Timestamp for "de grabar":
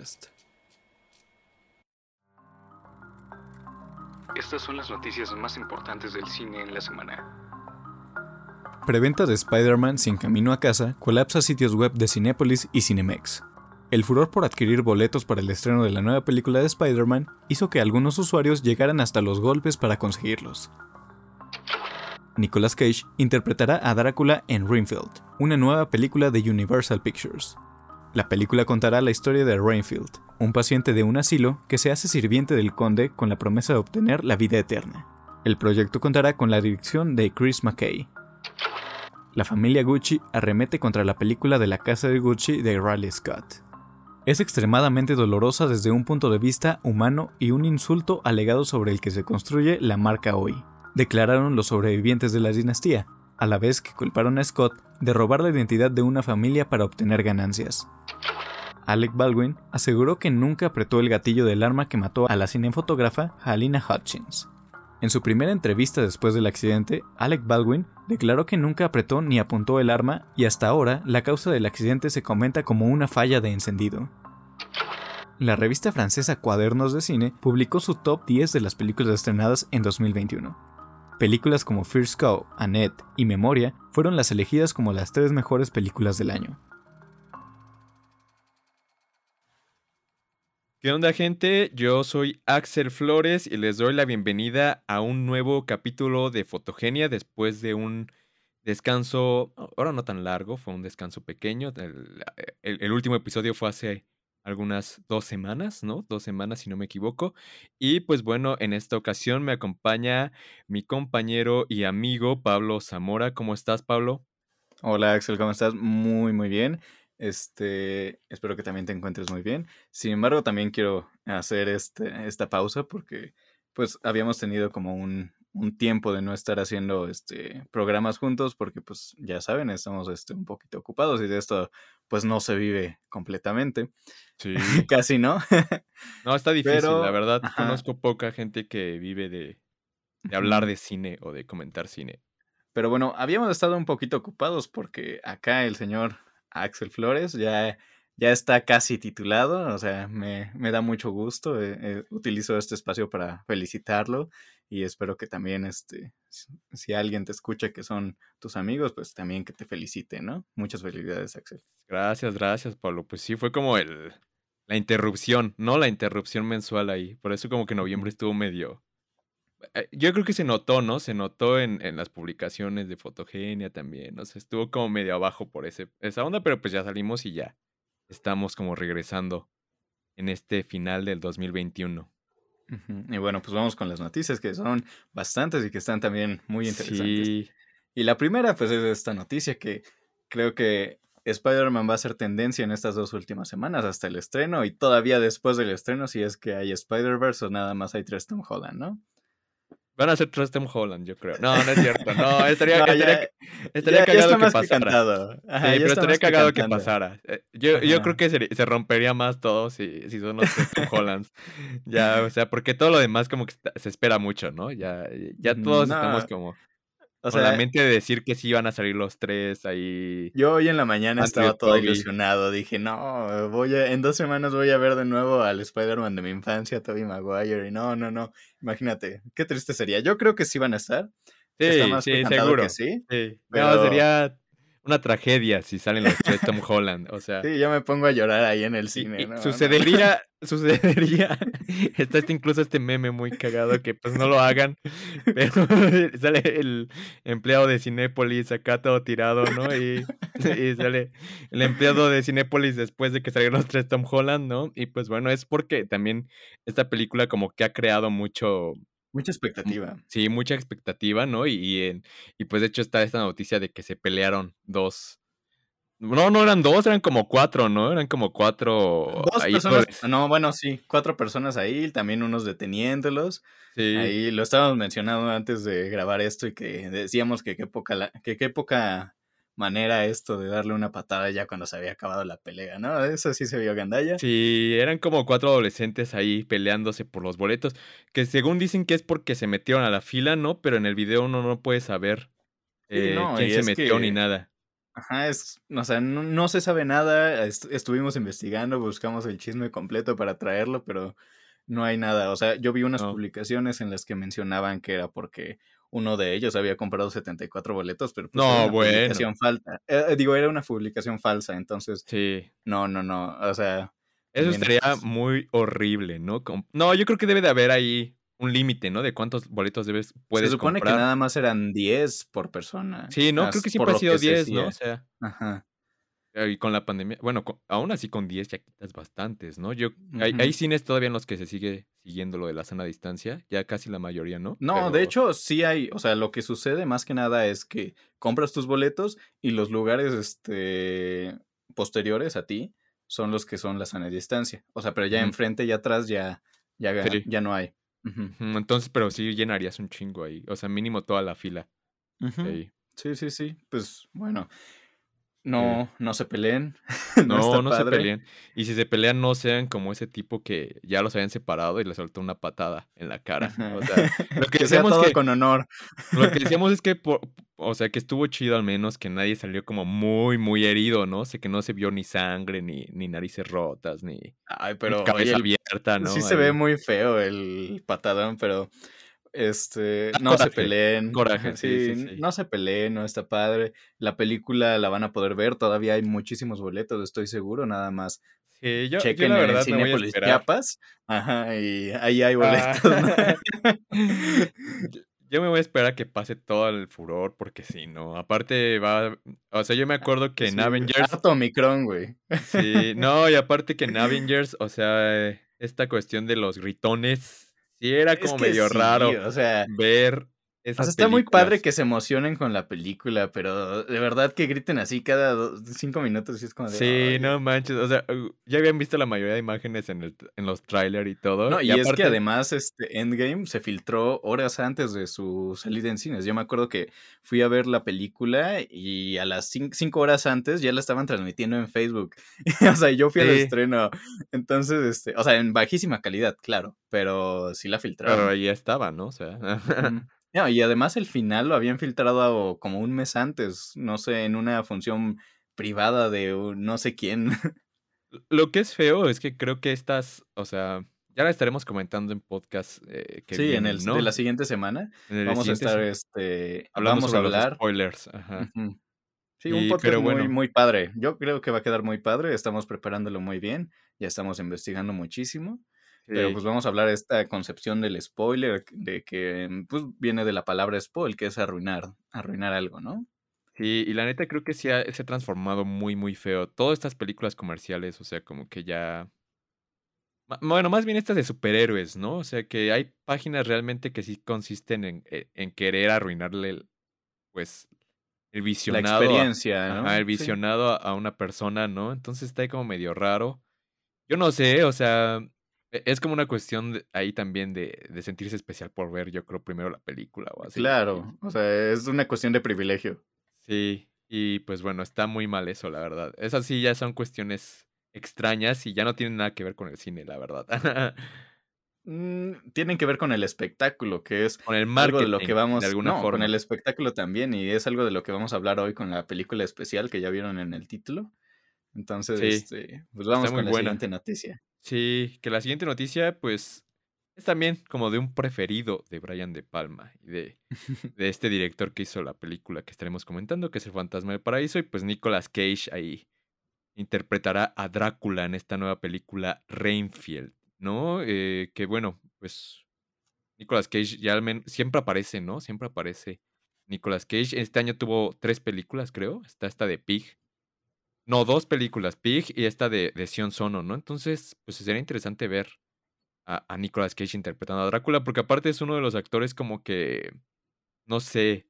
275.64-276.20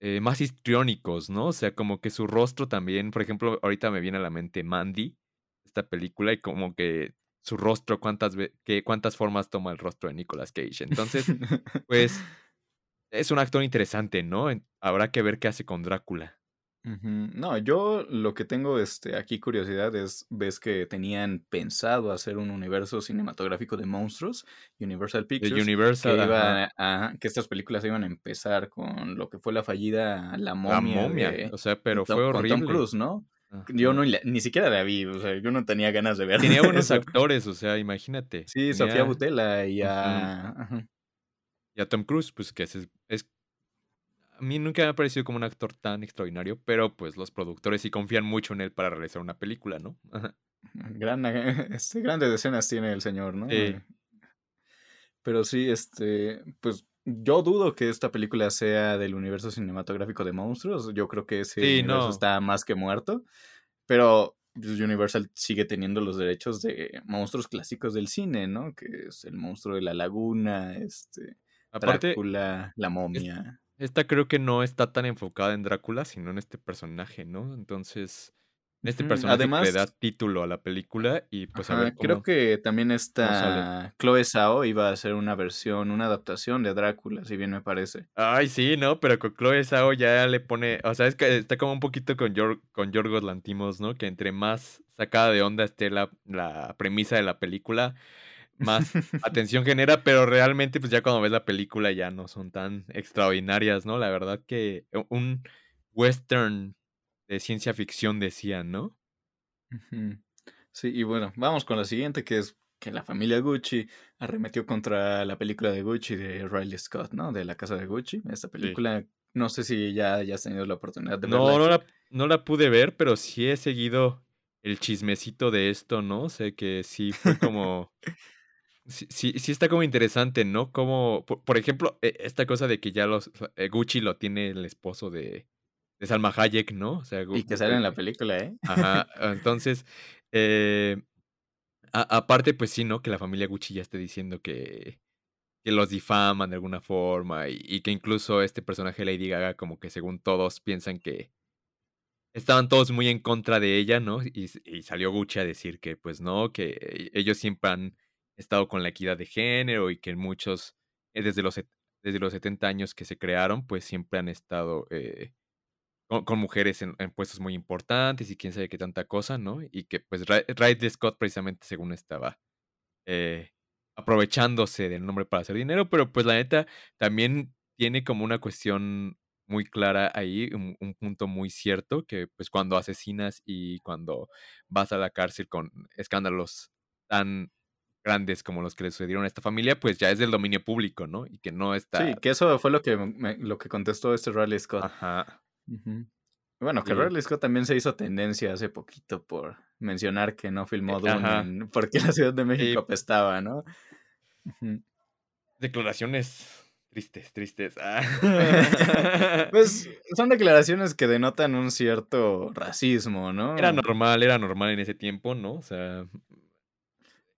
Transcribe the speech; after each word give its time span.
eh, 0.00 0.20
más 0.20 0.40
histriónicos, 0.40 1.28
¿no? 1.30 1.46
O 1.48 1.52
sea, 1.52 1.74
como 1.74 2.00
que 2.00 2.10
su 2.10 2.26
rostro 2.26 2.68
también, 2.68 3.10
por 3.10 3.22
ejemplo, 3.22 3.58
ahorita 3.62 3.90
me 3.90 4.00
viene 4.00 4.18
a 4.18 4.22
la 4.22 4.30
mente 4.30 4.62
Mandy, 4.62 5.16
esta 5.64 5.88
película, 5.88 6.32
y 6.32 6.40
como 6.40 6.74
que 6.74 7.14
su 7.42 7.56
rostro, 7.56 8.00
cuántas, 8.00 8.34
que, 8.64 8.82
cuántas 8.82 9.16
formas 9.16 9.50
toma 9.50 9.72
el 9.72 9.78
rostro 9.78 10.08
de 10.08 10.14
Nicolas 10.14 10.52
Cage. 10.52 10.84
Entonces, 10.84 11.26
pues, 11.86 12.20
es 13.10 13.30
un 13.30 13.38
actor 13.38 13.62
interesante, 13.62 14.22
¿no? 14.22 14.48
Habrá 14.80 15.10
que 15.10 15.22
ver 15.22 15.38
qué 15.38 15.48
hace 15.48 15.64
con 15.64 15.82
Drácula. 15.82 16.39
No, 16.82 17.58
yo 17.58 18.06
lo 18.08 18.32
que 18.32 18.44
tengo 18.44 18.78
este, 18.78 19.16
aquí 19.16 19.38
curiosidad 19.38 19.94
es, 19.94 20.26
ves 20.30 20.58
que 20.58 20.86
tenían 20.86 21.44
pensado 21.50 22.10
hacer 22.10 22.38
un 22.38 22.50
universo 22.50 23.02
cinematográfico 23.02 23.76
de 23.76 23.84
monstruos, 23.84 24.46
Universal 24.78 25.26
Pictures, 25.26 25.62
Universal, 25.62 26.70
que, 27.12 27.18
que 27.18 27.28
estas 27.28 27.48
películas 27.48 27.84
iban 27.84 28.02
a 28.02 28.06
empezar 28.06 28.70
con 28.70 29.16
lo 29.16 29.28
que 29.28 29.38
fue 29.38 29.52
la 29.52 29.62
fallida 29.62 30.36
La 30.38 30.54
momia, 30.54 31.50
o 31.52 31.58
sea, 31.58 31.80
pero 31.80 32.06
fue 32.06 32.24
horrible. 32.24 32.48
Tom 32.48 32.60
Cruise, 32.62 32.94
¿no? 32.94 33.26
Yo 33.68 33.92
no, 33.92 34.04
ni 34.04 34.40
siquiera 34.40 34.70
la 34.70 34.82
vi, 34.84 35.04
o 35.04 35.20
sea, 35.20 35.36
yo 35.38 35.50
no 35.50 35.64
tenía 35.64 35.90
ganas 35.90 36.16
de 36.18 36.24
ver. 36.24 36.40
Tenía 36.40 36.62
buenos 36.62 36.90
actores, 36.90 37.46
o 37.46 37.54
sea, 37.54 37.78
imagínate. 37.78 38.44
Sí, 38.46 38.72
Sofía 38.74 39.02
Butela 39.02 39.66
y 39.66 39.82
a... 39.82 40.86
Y 41.74 41.80
a 41.80 41.88
Tom 41.88 42.04
Cruise, 42.04 42.32
pues 42.32 42.52
que 42.52 42.64
es, 42.64 42.88
es 43.08 43.28
a 44.40 44.42
mí 44.42 44.58
nunca 44.58 44.82
me 44.82 44.88
ha 44.88 44.94
parecido 44.94 45.24
como 45.24 45.36
un 45.36 45.44
actor 45.44 45.74
tan 45.74 46.02
extraordinario, 46.02 46.58
pero 46.64 46.96
pues 46.96 47.16
los 47.16 47.30
productores 47.30 47.82
sí 47.82 47.90
confían 47.90 48.24
mucho 48.24 48.54
en 48.54 48.62
él 48.62 48.72
para 48.72 48.90
realizar 48.90 49.20
una 49.20 49.38
película, 49.38 49.78
¿no? 49.78 49.98
Gran, 50.72 51.24
este, 51.74 52.00
grandes 52.00 52.32
escenas 52.32 52.68
tiene 52.68 52.92
el 52.92 53.00
señor, 53.00 53.34
¿no? 53.34 53.48
Sí. 53.48 53.76
Pero 55.22 55.44
sí, 55.44 55.70
este, 55.70 56.42
pues 56.60 56.86
yo 57.04 57.42
dudo 57.42 57.74
que 57.74 57.90
esta 57.90 58.10
película 58.10 58.50
sea 58.50 58.96
del 58.96 59.14
universo 59.14 59.50
cinematográfico 59.50 60.24
de 60.24 60.32
monstruos. 60.32 60.92
Yo 60.94 61.08
creo 61.08 61.26
que 61.26 61.40
ese 61.40 61.60
universo 61.60 62.10
está 62.10 62.40
más 62.40 62.64
que 62.64 62.74
muerto. 62.74 63.24
Pero 63.86 64.36
pues, 64.54 64.80
Universal 64.80 65.30
sigue 65.34 65.64
teniendo 65.64 66.00
los 66.00 66.16
derechos 66.16 66.62
de 66.62 67.02
monstruos 67.04 67.48
clásicos 67.48 67.92
del 67.92 68.08
cine, 68.08 68.46
¿no? 68.46 68.74
Que 68.74 68.86
es 69.08 69.24
el 69.24 69.34
monstruo 69.34 69.74
de 69.74 69.82
la 69.82 69.94
laguna, 69.94 70.76
este, 70.76 71.36
Drácula, 71.72 72.72
la 72.76 72.88
momia. 72.88 73.60
Esta 73.80 74.06
creo 74.06 74.28
que 74.28 74.38
no 74.38 74.62
está 74.62 74.92
tan 74.92 75.06
enfocada 75.06 75.54
en 75.54 75.62
Drácula, 75.62 76.04
sino 76.04 76.30
en 76.30 76.36
este 76.36 76.58
personaje, 76.58 77.24
¿no? 77.24 77.54
Entonces, 77.54 78.34
este 78.82 79.04
personaje 79.04 79.46
le 79.46 79.72
da 79.72 79.86
título 79.86 80.42
a 80.42 80.46
la 80.46 80.62
película 80.62 81.24
y 81.30 81.46
pues 81.46 81.70
a 81.70 81.76
ver 81.76 81.94
creo 81.94 82.22
que 82.22 82.58
también 82.58 82.90
está 82.90 83.94
Chloe 83.98 84.24
Zhao 84.24 84.64
iba 84.64 84.88
a 84.88 84.92
hacer 84.92 85.14
una 85.14 85.34
versión, 85.34 85.90
una 85.90 86.06
adaptación 86.06 86.62
de 86.62 86.74
Drácula, 86.74 87.24
si 87.24 87.38
bien 87.38 87.50
me 87.50 87.62
parece. 87.62 88.06
Ay, 88.14 88.48
sí, 88.48 88.76
¿no? 88.76 89.00
Pero 89.00 89.18
con 89.18 89.34
Chloe 89.34 89.64
Zhao 89.64 89.94
ya 89.94 90.26
le 90.26 90.40
pone, 90.40 90.80
o 90.84 90.94
sea, 90.94 91.06
es 91.06 91.14
que 91.14 91.38
está 91.38 91.56
como 91.56 91.72
un 91.72 91.80
poquito 91.80 92.16
con, 92.16 92.34
con 92.72 92.92
Yorgos 92.92 93.22
Lantimos, 93.22 93.80
¿no? 93.80 93.94
Que 93.94 94.06
entre 94.06 94.30
más 94.30 94.82
sacada 94.98 95.30
de 95.30 95.40
onda 95.40 95.64
esté 95.64 95.88
la, 95.88 96.10
la 96.26 96.74
premisa 96.78 97.16
de 97.16 97.22
la 97.22 97.38
película, 97.38 97.94
más 98.60 98.92
atención 99.24 99.64
genera, 99.64 100.04
pero 100.04 100.26
realmente 100.26 100.80
pues 100.80 100.90
ya 100.90 101.02
cuando 101.02 101.20
ves 101.20 101.32
la 101.32 101.44
película 101.44 101.90
ya 101.92 102.10
no 102.10 102.28
son 102.28 102.50
tan 102.50 102.84
extraordinarias, 102.88 103.86
¿no? 103.86 103.98
La 103.98 104.10
verdad 104.10 104.40
que 104.46 104.86
un 105.08 105.42
western 105.92 106.76
de 107.28 107.40
ciencia 107.40 107.74
ficción 107.74 108.20
decían, 108.20 108.70
¿no? 108.70 108.96
Sí, 110.72 110.88
y 110.88 111.02
bueno, 111.02 111.32
vamos 111.36 111.64
con 111.64 111.76
la 111.76 111.84
siguiente 111.84 112.24
que 112.24 112.38
es 112.38 112.56
que 112.80 112.90
la 112.90 113.02
familia 113.02 113.38
Gucci 113.40 113.86
arremetió 114.18 114.66
contra 114.66 115.24
la 115.24 115.36
película 115.36 115.70
de 115.70 115.82
Gucci 115.82 116.16
de 116.16 116.48
Riley 116.48 116.78
Scott, 116.78 117.12
¿no? 117.12 117.30
De 117.30 117.44
la 117.44 117.54
casa 117.54 117.76
de 117.76 117.86
Gucci. 117.86 118.22
Esta 118.30 118.48
película, 118.48 119.04
no 119.34 119.48
sé 119.48 119.64
si 119.64 119.92
ya, 119.92 120.22
ya 120.22 120.36
has 120.36 120.42
tenido 120.42 120.64
la 120.64 120.74
oportunidad 120.74 121.18
de 121.18 121.28
no, 121.28 121.44
verla. 121.44 121.58
No, 121.58 121.68
la, 121.68 121.86
no 122.10 122.26
la 122.26 122.44
pude 122.44 122.70
ver, 122.70 122.96
pero 122.96 123.16
sí 123.16 123.46
he 123.46 123.56
seguido 123.56 124.24
el 124.62 124.80
chismecito 124.80 125.50
de 125.50 125.70
esto, 125.70 126.02
¿no? 126.02 126.28
Sé 126.28 126.54
que 126.54 126.82
sí 126.82 127.12
fue 127.12 127.38
como 127.54 127.92
Sí, 128.90 129.38
sí, 129.38 129.52
está 129.52 129.68
como 129.68 129.82
interesante, 129.84 130.44
¿no? 130.44 130.72
Como, 130.72 131.24
por, 131.24 131.56
ejemplo, 131.56 131.98
e, 132.02 132.16
esta 132.20 132.44
cosa 132.44 132.66
de 132.66 132.80
que 132.80 132.90
ya 132.92 133.06
los 133.06 133.30
eh, 133.56 133.68
Gucci 133.68 134.00
lo 134.00 134.16
tiene 134.16 134.48
el 134.48 134.64
esposo 134.64 135.10
de, 135.10 135.46
de 136.00 136.06
Salma 136.06 136.32
Hayek, 136.36 136.72
¿no? 136.72 136.98
O 136.98 137.04
sea, 137.04 137.22
y 137.22 137.44
que 137.44 137.56
sale 137.56 137.76
en 137.76 137.82
la 137.82 137.94
película, 137.94 138.36
¿eh? 138.38 138.56
Ajá, 138.62 139.06
entonces, 139.32 139.86
eh, 140.32 141.00
aparte, 141.92 142.52
pues 142.52 142.70
sí, 142.70 142.84
¿no? 142.84 143.00
Que 143.00 143.10
la 143.10 143.18
familia 143.18 143.46
Gucci 143.46 143.74
ya 143.74 143.82
esté 143.82 143.96
diciendo 143.96 144.42
que, 144.42 144.98
que 145.64 145.72
los 145.72 145.88
difaman 145.88 146.50
de 146.50 146.56
alguna 146.56 146.80
forma 146.80 147.48
y, 147.48 147.80
que 147.82 147.92
incluso 147.92 148.42
este 148.42 148.62
personaje 148.62 149.04
Lady 149.04 149.28
Gaga 149.28 149.54
como 149.54 149.78
que 149.78 149.90
según 149.90 150.18
todos 150.18 150.60
piensan 150.60 150.98
que 150.98 151.30
estaban 152.34 152.68
todos 152.68 152.90
muy 152.90 153.08
en 153.08 153.20
contra 153.20 153.60
de 153.60 153.76
ella, 153.76 154.00
¿no? 154.00 154.22
Y, 154.24 154.50
y 154.64 154.82
salió 154.82 155.12
Gucci 155.12 155.38
a 155.38 155.44
decir 155.44 155.78
que 155.78 155.96
pues 155.96 156.20
no, 156.20 156.52
que 156.52 157.10
ellos 157.14 157.38
siempre 157.38 157.70
han 157.70 157.96
estado 158.40 158.68
con 158.68 158.82
la 158.82 158.90
equidad 158.90 159.16
de 159.16 159.26
género 159.26 159.90
y 159.90 159.98
que 159.98 160.14
muchos, 160.16 160.76
eh, 161.14 161.22
desde 161.22 161.42
los, 161.42 161.60
desde 162.02 162.18
los 162.18 162.32
70 162.32 162.66
años 162.66 162.94
que 162.94 163.04
se 163.04 163.18
crearon, 163.18 163.66
pues 163.66 163.84
siempre 163.84 164.18
han 164.18 164.28
estado 164.28 164.86
eh, 164.90 165.32
con, 166.24 166.38
mujeres 166.38 166.82
en, 166.82 166.96
puestos 167.14 167.40
muy 167.40 167.54
importantes 167.54 168.30
y 168.30 168.36
quién 168.36 168.52
sabe 168.52 168.68
qué 168.68 168.78
tanta 168.78 169.04
cosa, 169.04 169.38
¿no? 169.38 169.60
Y 169.70 169.84
que 169.84 170.00
pues 170.00 170.24
Riley 170.26 170.90
Scott 170.90 171.16
precisamente 171.18 171.66
según 171.66 171.92
estaba 171.92 172.38
eh, 173.06 173.52
aprovechándose 173.96 174.88
del 174.88 175.06
nombre 175.06 175.24
para 175.26 175.42
hacer 175.42 175.56
dinero, 175.56 175.88
pero 175.90 176.12
pues 176.12 176.26
la 176.26 176.34
neta 176.34 176.66
también 176.98 177.54
tiene 177.76 178.04
como 178.04 178.24
una 178.24 178.38
cuestión 178.40 179.18
muy 179.46 179.64
clara 179.64 180.10
ahí, 180.14 180.50
un, 180.54 180.76
punto 180.98 181.26
muy 181.26 181.50
cierto, 181.50 182.04
que 182.06 182.28
pues 182.28 182.50
cuando 182.50 182.76
asesinas 182.76 183.42
y 183.44 183.80
cuando 183.80 184.28
vas 184.68 184.92
a 184.92 184.98
la 184.98 185.10
cárcel 185.10 185.48
con 185.48 185.72
escándalos 185.96 186.70
tan 187.08 187.50
grandes 188.04 188.42
como 188.42 188.62
los 188.62 188.74
que 188.74 188.84
le 188.84 188.90
sucedieron 188.90 189.24
a 189.24 189.26
esta 189.26 189.42
familia, 189.42 189.78
pues 189.78 189.98
ya 189.98 190.10
es 190.10 190.18
del 190.18 190.30
dominio 190.30 190.64
público, 190.64 191.06
¿no? 191.06 191.26
Y 191.26 191.38
que 191.38 191.52
no 191.52 191.74
está... 191.74 192.06
Sí, 192.06 192.14
que 192.20 192.30
eso 192.30 192.58
fue 192.58 192.70
lo 192.70 192.82
que, 192.82 192.96
lo 193.38 193.58
que 193.58 193.68
contestó 193.68 194.14
este 194.14 194.30
Riley 194.30 194.58
Scott. 194.58 194.84
Ajá. 194.84 195.42
Bueno, 196.60 196.84
que 196.84 196.94
Riley 196.94 197.22
Scott 197.22 197.40
también 197.40 197.66
se 197.66 197.76
hizo 197.76 197.94
tendencia 197.94 198.52
hace 198.52 198.68
poquito 198.68 199.22
por 199.24 199.56
mencionar 199.78 200.36
que 200.36 200.50
no 200.50 200.66
filmó 200.66 200.98
eh, 200.98 201.00
Dune 201.00 201.66
porque 201.72 202.00
la 202.00 202.12
Ciudad 202.12 202.34
de 202.34 202.44
México 202.44 202.80
apestaba, 202.80 203.40
¿no? 203.40 203.64
Declaraciones 205.58 206.60
tristes, 206.90 207.32
tristes. 207.32 207.78
Ah. 207.80 208.02
pues 209.50 209.88
son 210.16 210.28
declaraciones 210.28 210.94
que 210.94 211.06
denotan 211.06 211.54
un 211.54 211.70
cierto 211.70 212.50
racismo, 212.52 213.32
¿no? 213.32 213.56
Era 213.56 213.72
normal, 213.72 214.22
era 214.22 214.38
normal 214.38 214.70
en 214.70 214.80
ese 214.80 214.94
tiempo, 214.94 215.34
¿no? 215.34 215.54
O 215.54 215.62
sea, 215.62 216.06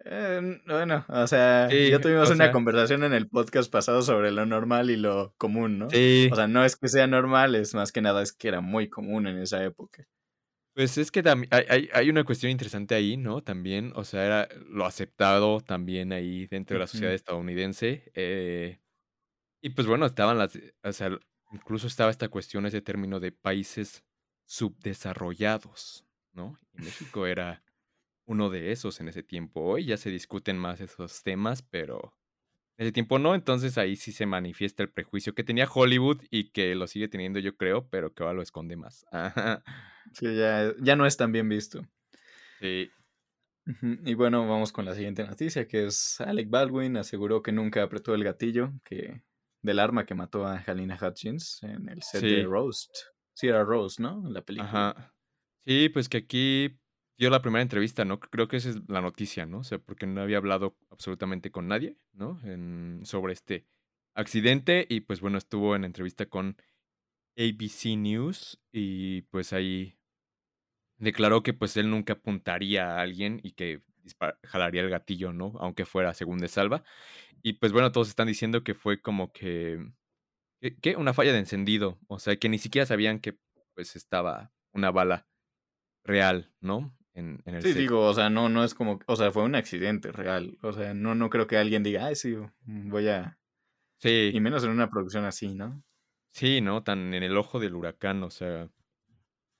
eh, 0.05 0.61
bueno, 0.67 1.05
o 1.09 1.27
sea, 1.27 1.69
ya 1.71 2.01
tuvimos 2.01 2.31
una 2.31 2.51
conversación 2.53 3.05
en 3.05 3.13
el 3.13 3.29
podcast 3.29 3.71
pasado 3.71 4.03
sobre 4.03 4.33
lo 4.33 4.47
normal 4.47 4.91
y 4.91 4.97
lo 4.97 5.35
común, 5.39 5.79
¿no? 5.79 5.91
Sí. 5.91 6.29
O 6.33 6.37
sea, 6.37 6.49
no 6.49 6.65
es 6.65 6.77
que 6.77 6.89
sea 6.89 7.07
normal, 7.07 7.55
es 7.55 7.75
más 7.75 7.93
que 7.93 8.01
nada 8.01 8.23
es 8.23 8.33
que 8.33 8.49
era 8.49 8.61
muy 8.61 8.89
común 8.89 9.27
en 9.27 9.39
esa 9.39 9.63
época. 9.65 10.07
Pues 10.75 10.97
es 10.97 11.11
que 11.11 11.23
también 11.23 11.51
hay, 11.53 11.91
hay, 11.93 12.09
una 12.09 12.25
cuestión 12.25 12.51
interesante 12.51 12.95
ahí, 12.95 13.19
¿no? 13.19 13.43
También, 13.43 13.93
o 13.95 14.05
sea, 14.05 14.25
era 14.25 14.49
lo 14.71 14.87
aceptado 14.87 15.61
también 15.61 16.13
ahí 16.13 16.47
dentro 16.47 16.77
de 16.77 16.81
la 16.81 16.87
sociedad 16.87 17.13
estadounidense. 17.13 18.11
Eh, 18.15 18.81
y 19.61 19.71
pues 19.71 19.87
bueno, 19.87 20.07
estaban 20.07 20.39
las, 20.39 20.59
o 20.83 20.93
sea, 20.93 21.11
incluso 21.53 21.87
estaba 21.87 22.11
esta 22.11 22.29
cuestión, 22.29 22.65
ese 22.65 22.81
término 22.81 23.21
de 23.21 23.33
países 23.33 24.03
subdesarrollados, 24.47 26.07
¿no? 26.33 26.59
Y 26.73 26.83
México 26.83 27.27
era 27.27 27.63
uno 28.27 28.51
de 28.51 28.73
esos 28.73 29.01
en 29.01 29.09
ese 29.09 29.23
tiempo. 29.23 29.61
Hoy 29.63 29.87
ya 29.87 29.97
se 29.97 30.11
discuten 30.11 30.59
más 30.59 30.81
esos 30.81 31.23
temas, 31.23 31.63
pero 31.63 32.15
en 32.77 32.87
ese 32.87 32.93
tiempo 32.93 33.19
no. 33.19 33.35
Entonces 33.35 33.79
ahí 33.79 33.97
sí 33.97 34.13
se 34.13 34.27
manifiesta 34.27 34.83
el 34.83 34.91
prejuicio 34.91 35.35
que 35.35 35.45
tenía 35.45 35.69
Hollywood 35.73 36.23
y 36.31 36.51
que 36.51 36.75
lo 36.75 36.87
sigue 36.87 37.09
teniendo, 37.09 37.39
yo 37.39 37.57
creo, 37.57 37.89
pero 37.89 38.13
que 38.15 38.23
ahora 38.23 38.35
lo 38.35 38.43
esconde 38.43 38.77
más. 38.77 39.05
Sí, 40.15 40.35
ya, 40.37 40.75
ya 40.81 40.97
no 40.97 41.07
es 41.07 41.17
tan 41.17 41.31
bien 41.31 41.49
visto. 41.49 41.87
Sí. 42.61 42.91
Y 44.05 44.15
bueno, 44.15 44.47
vamos 44.49 44.73
con 44.73 44.85
la 44.85 44.95
siguiente 44.95 45.25
noticia, 45.25 45.69
que 45.69 45.87
es 45.87 46.21
Alec 46.21 46.51
Baldwin 46.51 46.97
aseguró 46.97 47.41
que 47.41 47.53
nunca 47.53 47.85
apretó 47.85 48.15
el 48.15 48.25
gatillo 48.25 48.73
que 48.85 49.23
del 49.63 49.79
arma 49.79 50.05
que 50.05 50.17
mató 50.17 50.45
a 50.45 50.57
Halina 50.57 50.99
Hutchins 51.01 51.63
en 51.63 51.89
el 51.89 52.03
set 52.03 52.23
de 52.23 52.45
Roast. 52.45 52.91
Sí, 53.35 53.47
era 53.47 53.63
Roast, 53.63 54.01
¿no? 54.01 54.27
En 54.27 54.35
la 54.35 54.43
película. 54.43 54.89
Ajá. 54.91 55.15
Sí, 55.65 55.89
pues 55.89 56.09
que 56.09 56.19
aquí 56.19 56.81
dio 57.23 57.31
la 57.31 57.41
primera 57.41 57.63
entrevista, 57.63 58.05
¿no? 58.05 58.19
Creo 58.19 58.49
que 58.49 58.57
esa 58.57 58.71
es 58.71 58.81
la 58.89 59.01
noticia, 59.01 59.47
¿no? 59.47 59.59
O 59.59 59.65
sea, 59.65 59.79
porque 59.79 60.09
no 60.09 60.23
había 60.23 60.39
hablado 60.39 60.77
absolutamente 60.91 61.53
con 61.53 61.69
nadie, 61.69 61.97
¿no? 62.13 62.41
En, 62.43 63.03
sobre 63.05 63.33
este 63.33 63.65
accidente 64.17 64.87
y 64.89 65.03
pues 65.03 65.21
bueno, 65.21 65.39
estuvo 65.39 65.77
en 65.77 65.85
entrevista 65.85 66.27
con 66.27 66.57
ABC 67.39 67.97
News 67.97 68.61
y 68.73 69.23
pues 69.31 69.53
ahí 69.53 69.97
declaró 70.99 71.45
que 71.45 71.55
pues 71.55 71.77
él 71.77 71.91
nunca 71.91 72.15
apuntaría 72.15 72.97
a 72.97 73.03
alguien 73.03 73.39
y 73.45 73.53
que 73.53 73.83
jalaría 74.43 74.83
el 74.83 74.91
gatillo, 74.91 75.33
¿no? 75.33 75.55
Aunque 75.61 75.85
fuera 75.85 76.15
según 76.15 76.39
de 76.39 76.49
salva. 76.49 76.83
Y 77.41 77.53
pues 77.53 77.71
bueno, 77.71 77.93
todos 77.93 78.09
están 78.09 78.27
diciendo 78.27 78.65
que 78.65 78.75
fue 78.75 79.01
como 79.01 79.33
que, 79.33 79.79
que, 80.81 80.97
una 80.97 81.15
falla 81.15 81.33
de 81.33 81.39
encendido, 81.39 82.01
o 82.09 82.19
sea, 82.19 82.35
que 82.35 82.49
ni 82.49 82.59
siquiera 82.59 82.85
sabían 82.85 83.21
que 83.21 83.39
pues 83.75 83.95
estaba 83.95 84.53
una 84.73 84.91
bala 84.91 85.29
real, 86.05 86.53
¿no? 86.61 86.93
En, 87.15 87.43
el 87.45 87.63
Sí, 87.63 87.73
digo, 87.75 88.07
o 88.07 88.15
sea, 88.15 88.31
no, 88.31 88.49
no 88.49 88.65
es 88.65 88.75
como, 88.75 89.01
o 89.07 89.17
sea, 89.17 89.31
fue 89.31 89.43
un 89.43 89.55
accidente 89.55 90.13
real. 90.13 90.59
O 90.63 90.73
sea, 90.73 90.95
no, 90.95 91.15
no 91.15 91.31
creo 91.31 91.47
que 91.47 91.59
alguien 91.59 91.83
diga, 91.83 92.07
ay, 92.07 92.17
sí, 92.17 92.37
voy 92.65 93.09
a... 93.09 93.39
Sí. 93.99 94.31
Y 94.33 94.41
menos 94.41 94.65
en 94.65 94.71
una 94.71 94.91
producción 94.91 95.25
así, 95.25 95.55
¿no? 95.55 95.83
Sí, 96.33 96.61
¿no? 96.61 96.83
Tan 96.83 97.15
en 97.15 97.23
el 97.23 97.37
ojo 97.37 97.61
del 97.61 97.75
huracán, 97.75 98.23
o 98.23 98.31
sea. 98.31 98.69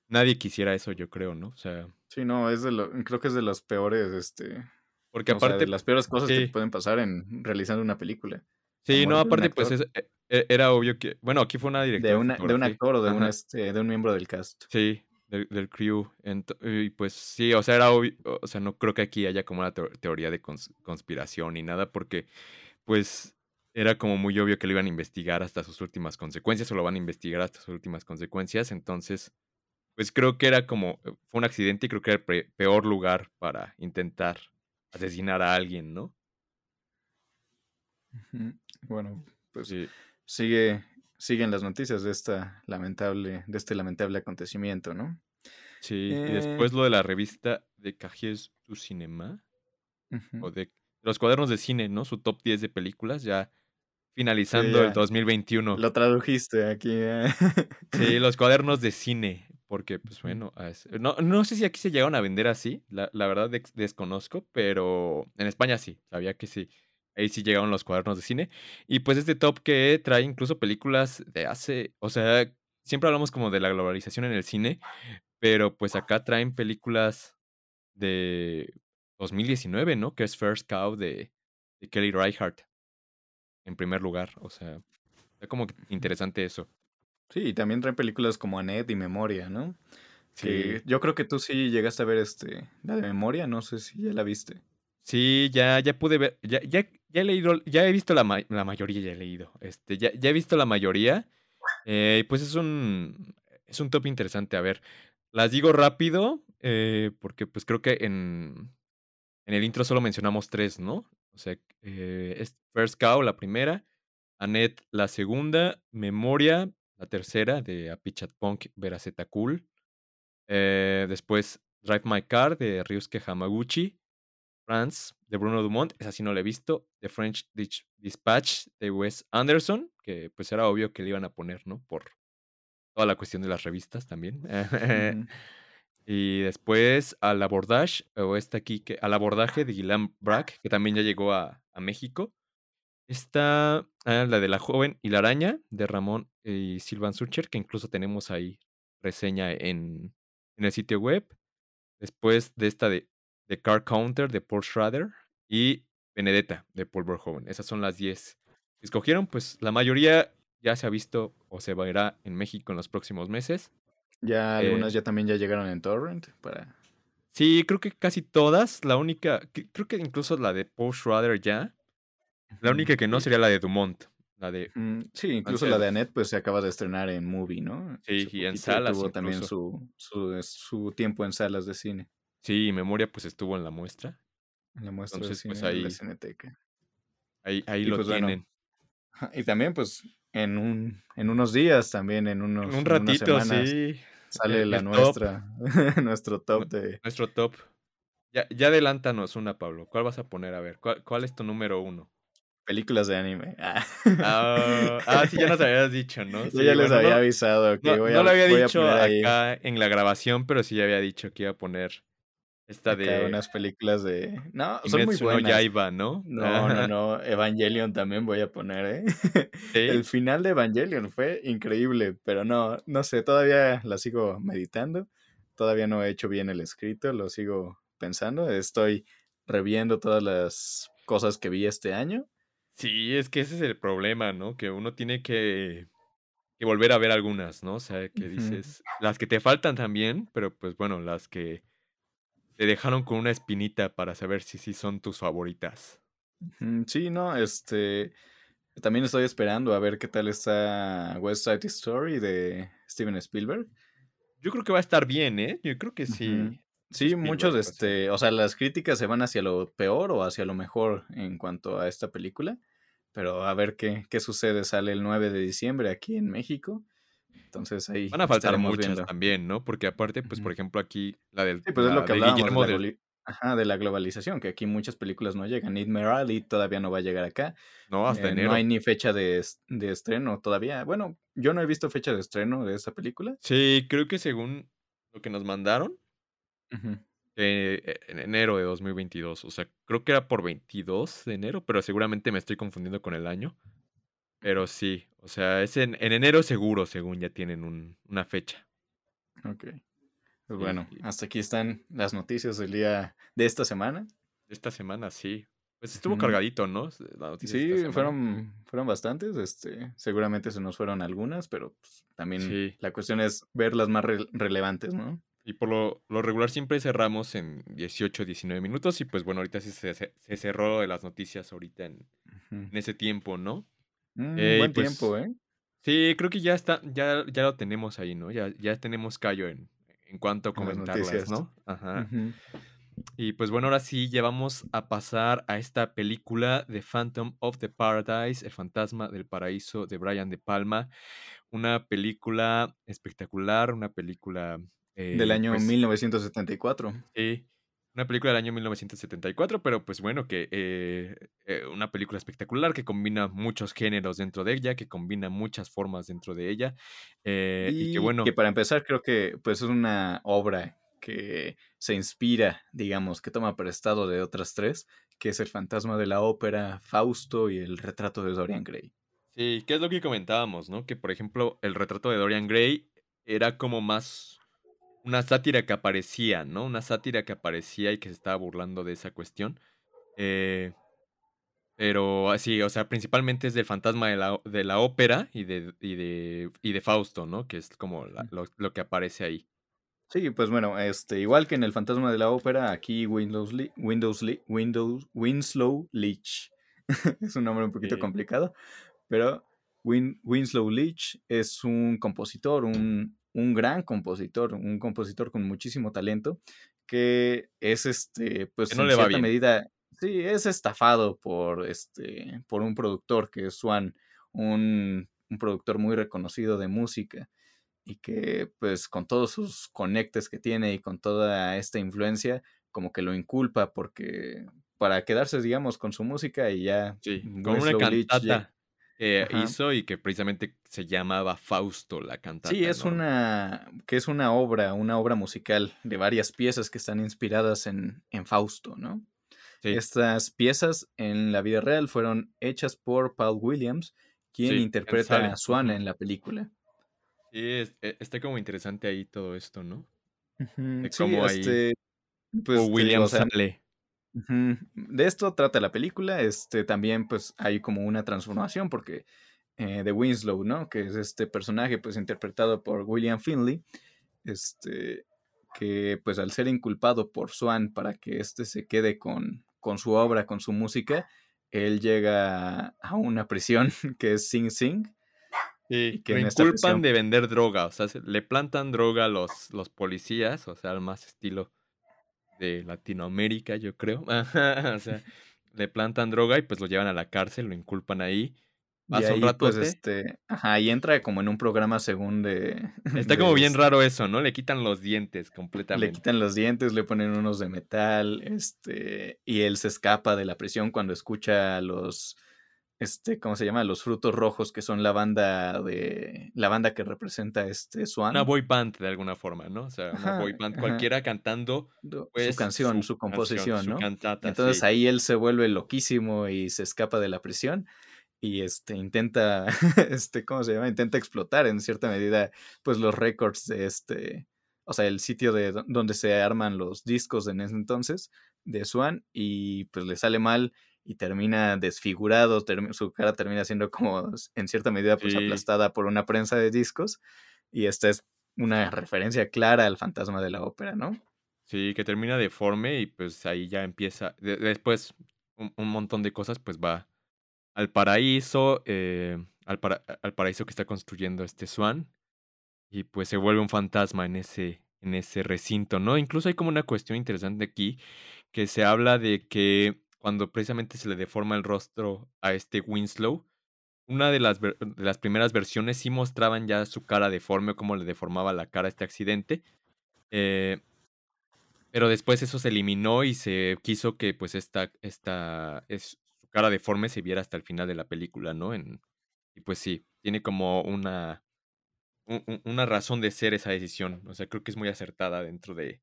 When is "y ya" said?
426.49-426.97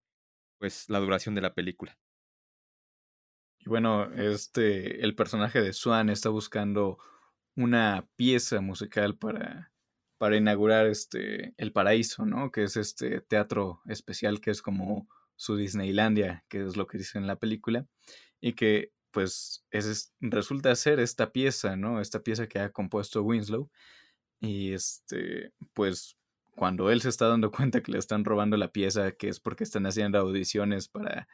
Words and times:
pues 0.59 0.91
la 0.91 0.99
duración 0.99 1.35
de 1.35 1.41
la 1.41 1.55
película. 1.55 1.99
Y 3.61 3.69
bueno, 3.69 4.13
este, 4.15 5.05
el 5.05 5.15
personaje 5.15 5.61
de 5.61 5.73
Swan 5.73 6.09
está 6.11 6.31
buscando 6.31 6.99
una 7.55 8.09
pieza 8.17 8.61
musical 8.61 9.17
para, 9.17 9.73
para 10.19 10.37
inaugurar 10.37 10.87
este 10.87 11.55
El 11.59 11.73
Paraíso, 11.73 12.25
¿no? 12.25 12.51
Que 12.51 12.65
es 12.65 12.77
este 12.77 13.21
teatro 13.21 13.83
especial 13.87 14.41
que 14.41 14.51
es 14.51 14.63
como 14.63 15.09
su 15.37 15.57
Disneylandia, 15.57 16.45
que 16.49 16.65
es 16.65 16.77
lo 16.77 16.87
que 16.87 16.99
dice 16.99 17.19
en 17.19 17.27
la 17.27 17.37
película, 17.37 17.87
y 18.41 18.55
que 18.55 18.93
pues 19.11 19.65
es, 19.71 20.15
resulta 20.21 20.75
ser 20.75 21.01
esta 21.01 21.33
pieza, 21.33 21.77
¿no? 21.77 22.01
Esta 22.01 22.23
pieza 22.23 22.47
que 22.47 22.61
ha 22.61 22.73
compuesto 22.73 23.23
Winslow. 23.23 23.71
Y 24.41 24.73
este, 24.73 25.53
pues 25.75 26.17
cuando 26.55 26.91
él 26.91 27.01
se 27.03 27.09
está 27.09 27.29
dando 27.29 27.51
cuenta 27.73 27.83
que 27.83 27.93
le 27.93 27.99
están 27.99 28.25
robando 28.25 28.57
la 28.57 28.73
pieza, 28.73 29.13
que 29.13 29.29
es 29.29 29.41
porque 29.41 29.65
están 29.65 29.87
haciendo 29.87 30.19
audiciones 30.19 30.89
para 30.89 31.29